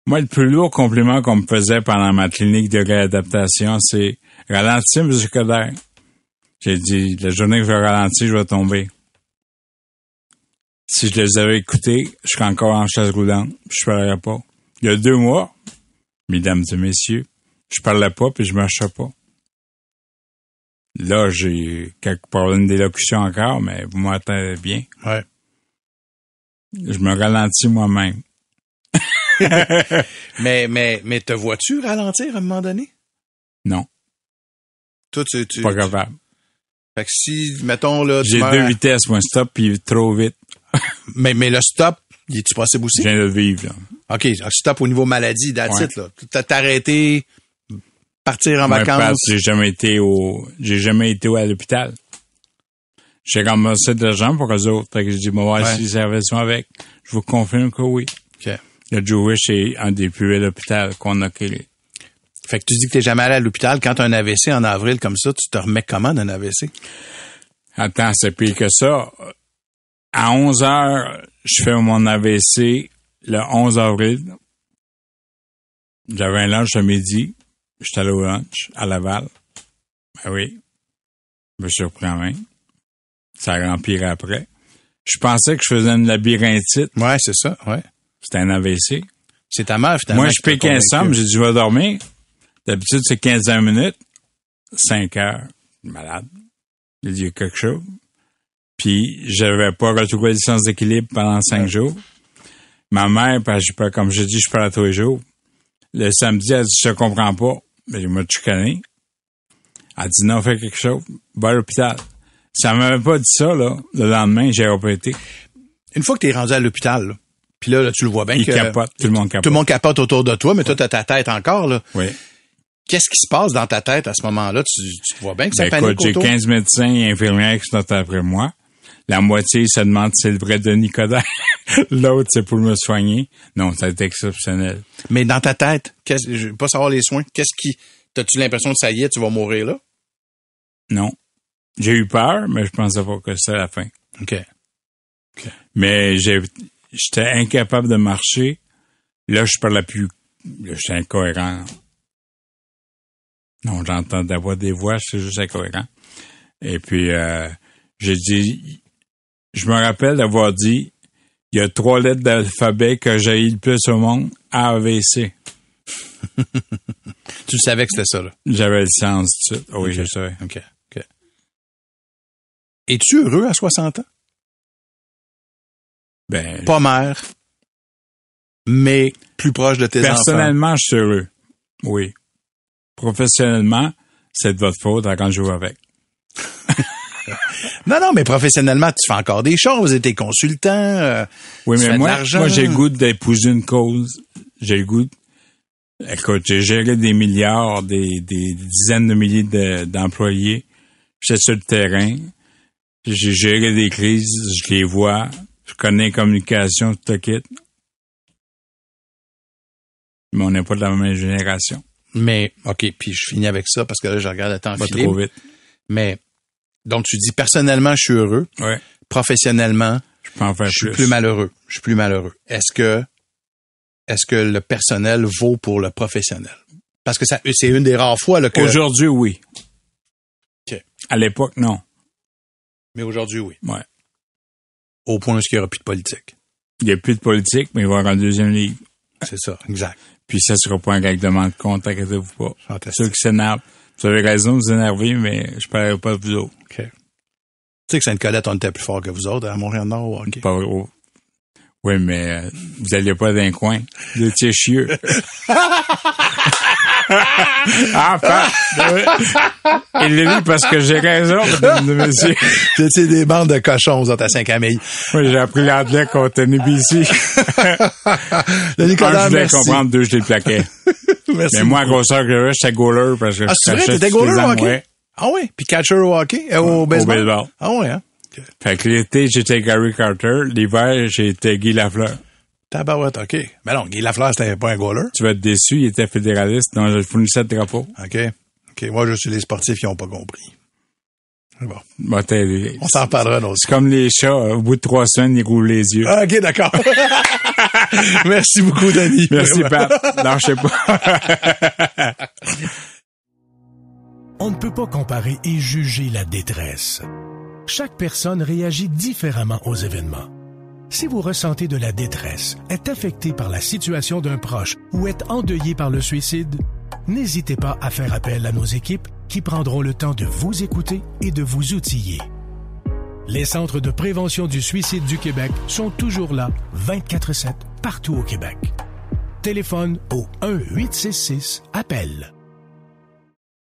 [0.05, 4.17] Moi, le plus lourd compliment qu'on me faisait pendant ma clinique de réadaptation, c'est
[4.49, 5.11] ralentir, M.
[5.31, 5.69] Coder.
[6.61, 8.87] J'ai dit, la journée que je vais ralentir, je vais tomber.
[10.89, 14.37] Si je les avais écoutés, je serais encore en chaise roulante, je parlerais pas.
[14.81, 15.53] Il y a deux mois,
[16.29, 17.25] mesdames et messieurs,
[17.75, 19.09] je parlais pas, puis je marchais pas.
[20.99, 24.83] Là, j'ai quelques problèmes d'élocution encore, mais vous m'entendez bien?
[25.05, 25.23] Ouais.
[26.73, 28.21] Je me ralentis moi-même.
[30.39, 32.89] Mais, mais, mais te vois-tu ralentir à un moment donné?
[33.65, 33.85] Non,
[35.11, 36.15] Toi, tu, tu, pas tu- capable.
[36.95, 40.35] fait que si, mettons, là, tu J'ai meurs deux vitesses, moi, stop, puis trop vite.
[41.15, 41.99] mais, mais le stop,
[42.29, 43.03] il est-tu possible aussi?
[43.03, 43.75] Je viens de le vivre, là.
[44.09, 45.87] OK, un stop au niveau maladie, that's Ouais.
[45.97, 46.09] là.
[46.31, 47.25] T'as t'arrêté,
[48.23, 49.17] partir en vacances.
[49.27, 51.93] j'ai jamais été au, j'ai jamais été à l'hôpital.
[53.23, 54.87] J'ai ramassé de l'argent pour eux autres.
[54.93, 55.85] Fait que j'ai dit, voir Ouais.
[55.85, 56.67] servaient ça avec.
[57.03, 58.05] Je vous confirme que oui.
[58.39, 58.53] OK.
[58.91, 61.67] Le Jewish est un des plus belles hôpitaux qu'on a créé.
[62.47, 63.81] Fait que tu dis que t'es jamais allé à l'hôpital.
[63.81, 66.69] Quand t'as un AVC en avril comme ça, tu te remets comment d'un AVC?
[67.75, 69.11] Attends, c'est pire que ça.
[70.13, 72.89] À 11 heures, je fais mon AVC
[73.27, 74.35] le 11 avril.
[76.09, 77.35] J'avais un lunch à midi.
[77.79, 79.27] J'étais allé au lunch à Laval.
[80.23, 80.57] Ben oui.
[81.59, 82.33] Je me suis repris en main.
[83.37, 84.47] Ça a empiré après.
[85.03, 86.91] Je pensais que je faisais une labyrinthite.
[86.95, 87.83] Ouais, c'est ça, ouais.
[88.21, 89.03] C'était un AVC.
[89.49, 90.23] C'est ta mère, finalement.
[90.23, 90.87] Moi, je t'a pique un convaincu.
[90.89, 91.13] somme.
[91.13, 91.99] J'ai dit, je vais dormir.
[92.65, 93.97] D'habitude, c'est 15 minutes.
[94.73, 95.47] 5 heures.
[95.83, 96.25] Malade.
[97.03, 97.83] J'ai dit, il y a quelque chose.
[98.75, 101.95] Puis, j'avais pas retrouvé le sens d'équilibre pendant 5 jours.
[102.91, 105.19] Ma mère, parce que je comme je dis, je parle tous les jours.
[105.93, 107.53] Le samedi, elle dit, je comprends pas.
[107.87, 108.81] Mais je me chicané.
[109.97, 111.03] Elle dit, non, fais quelque chose.
[111.35, 111.95] Va à l'hôpital.
[112.53, 113.77] Ça m'avait pas dit ça, là.
[113.93, 115.15] Le lendemain, j'ai répété.
[115.95, 117.13] Une fois que t'es rendu à l'hôpital, là,
[117.59, 118.51] puis là, là, tu le vois bien Il que...
[118.51, 118.91] capote.
[118.99, 119.43] Tout le monde capote.
[119.43, 121.81] Tout le monde capote autour de toi, mais toi, t'as ta tête encore, là.
[121.95, 122.05] Oui.
[122.87, 124.63] Qu'est-ce qui se passe dans ta tête à ce moment-là?
[124.63, 126.23] Tu, tu vois bien que ça Ben, panique écoute, j'ai autour?
[126.23, 128.53] 15 médecins et infirmières qui sont après moi.
[129.09, 131.23] La moitié se demande si c'est le vrai Denis Coderre.
[131.91, 133.29] L'autre, c'est pour me soigner.
[133.55, 134.83] Non, ça a été exceptionnel.
[135.09, 137.23] Mais dans ta tête, qu'est-ce- je veux pas savoir les soins.
[137.33, 137.77] Qu'est-ce qui...
[138.13, 139.79] T'as-tu l'impression que ça y est, tu vas mourir là?
[140.89, 141.11] Non.
[141.79, 143.87] J'ai eu peur, mais je pensais pas que c'était la fin.
[144.21, 144.35] OK.
[145.75, 146.39] Mais j'ai,
[146.91, 148.59] j'étais incapable de marcher.
[149.27, 150.07] Là, je parlais plus.
[150.63, 151.63] Là, j'étais incohérent.
[153.63, 155.85] Non, j'entends d'avoir des voix, c'est juste incohérent.
[156.61, 157.49] Et puis, euh,
[157.99, 158.81] j'ai dit,
[159.57, 160.91] je me rappelle d'avoir dit,
[161.51, 165.33] il y a trois lettres d'alphabet que j'ai le plus au monde, AVC.
[167.47, 168.31] tu savais que c'était ça, là?
[168.45, 169.61] J'avais le sens de ça.
[169.77, 170.35] Oui, je savais.
[170.41, 170.61] OK.
[170.95, 171.03] OK.
[172.87, 174.05] Es-tu heureux à 60 ans?
[176.29, 177.21] Ben, Pas mère,
[178.67, 180.09] mais plus proche de tes enfants.
[180.09, 181.27] personnellement, je suis heureux.
[181.83, 182.13] Oui.
[182.97, 183.93] Professionnellement,
[184.33, 185.77] c'est de votre faute quand je joue avec.
[187.87, 190.69] Non, non, mais professionnellement, tu fais encore des choses, t'es consultant.
[190.73, 191.25] euh,
[191.65, 194.21] Oui, Tu fais mais de moi, moi j'ai le goût d'épouser une cause.
[194.61, 195.03] J'ai le goût.
[195.05, 195.09] de-
[196.11, 200.65] Écoute, j'ai géré des milliards, des, des dizaines de milliers de- d'employés.
[201.21, 202.15] J'étais sur le terrain.
[203.05, 205.29] J'ai géré des crises, je les vois.
[205.65, 207.41] Je connais les communications, tout le kit.
[210.33, 211.83] Mais on n'est pas de la même génération.
[212.13, 214.85] mais, OK, puis je finis avec ça parce que là, je regarde le temps Pas
[214.87, 215.03] filer.
[215.03, 215.31] trop vite.
[215.89, 216.17] Mais,
[216.87, 218.47] donc tu dis, personnellement, je suis heureux.
[218.59, 218.79] Ouais.
[219.09, 220.95] Professionnellement, Je peux en faire je suis plus.
[220.95, 221.51] plus malheureux.
[221.67, 222.33] Je suis plus malheureux.
[222.47, 223.03] Est-ce que,
[224.07, 226.55] est-ce que le personnel vaut pour le professionnel?
[227.03, 228.61] Parce que ça, c'est une des rares fois, là, que.
[228.61, 229.39] Aujourd'hui, oui.
[231.09, 231.79] À l'époque, non.
[232.95, 233.55] Mais aujourd'hui, oui.
[233.63, 233.83] Ouais.
[235.05, 236.35] Au point où il n'y aura plus de politique.
[236.81, 238.75] Il n'y a plus de politique, mais il va y avoir un deuxième livre.
[239.21, 239.97] C'est ça, exact.
[240.27, 242.53] Puis ça sera pas un règlement de compte, inquiétez-vous pas.
[242.67, 243.05] Fantastique.
[243.05, 243.61] Ceux qui s'énervent.
[243.99, 246.53] Vous avez raison de vous énerver, mais je parlerai pas de vous autres.
[246.61, 246.77] OK.
[246.77, 246.91] Tu
[247.89, 250.25] sais que Sainte-Colette, on était plus fort que vous autres à Montréal-Nord.
[250.41, 250.89] Pas oh.
[251.83, 252.41] Oui, mais euh,
[252.79, 253.79] vous alliez pas d'un coin.
[254.15, 254.87] Vous étiez chieux.
[257.93, 258.43] enfin!
[260.01, 262.35] Il le dit parce que j'ai raison, mesdames et messieurs.
[262.75, 264.79] C'était des bandes de cochons, vous autres, à Saint-Camille.
[265.13, 267.03] Moi, j'ai appris l'anglais contre NBC.
[268.77, 269.55] Denis Un, Coderre, je voulais merci.
[269.55, 270.63] comprendre, deux, je les plaquais.
[271.33, 273.79] Merci Mais moi, à grosseur que j'avais, j'étais goaler parce que Ah, je c'est vrai,
[273.85, 274.83] cachais tous les goaler au ouais.
[275.17, 275.51] Ah oui?
[275.55, 276.45] Puis catcher au hockey?
[276.51, 277.17] Euh, au baseball?
[277.25, 277.45] baseball.
[277.59, 278.01] Ah oui, hein?
[278.61, 280.41] Fait que l'été, j'étais Gary Carter.
[280.53, 282.17] L'hiver, j'étais Guy Lafleur.
[282.69, 283.37] Tabarouette, OK.
[283.65, 285.07] Mais non, Guy Lafleur, c'était pas un goaler.
[285.15, 287.87] Tu vas être déçu, il était fédéraliste, donc je fournissais le drapeau.
[288.03, 288.17] OK.
[288.71, 288.89] OK.
[288.91, 290.41] Moi, je suis les sportifs qui n'ont pas compris.
[291.61, 292.21] Bon.
[292.21, 295.43] T'es- On s'en reparlera dans C'est comme les chats, au bout de trois semaines, ils
[295.43, 296.05] roulent les yeux.
[296.07, 296.71] Ah, OK, d'accord.
[298.25, 299.27] Merci beaucoup, Denis.
[299.31, 299.89] Merci, Pat.
[300.23, 302.27] Non, je sais pas.
[304.39, 307.01] On ne peut pas comparer et juger la détresse.
[307.69, 310.29] Chaque personne réagit différemment aux événements.
[310.89, 315.29] Si vous ressentez de la détresse, êtes affecté par la situation d'un proche ou êtes
[315.29, 316.55] endeuillé par le suicide,
[317.07, 321.01] n'hésitez pas à faire appel à nos équipes qui prendront le temps de vous écouter
[321.19, 322.21] et de vous outiller.
[323.27, 327.53] Les centres de prévention du suicide du Québec sont toujours là, 24/7,
[327.83, 328.57] partout au Québec.
[329.41, 332.31] Téléphone au 1-866-APPEL.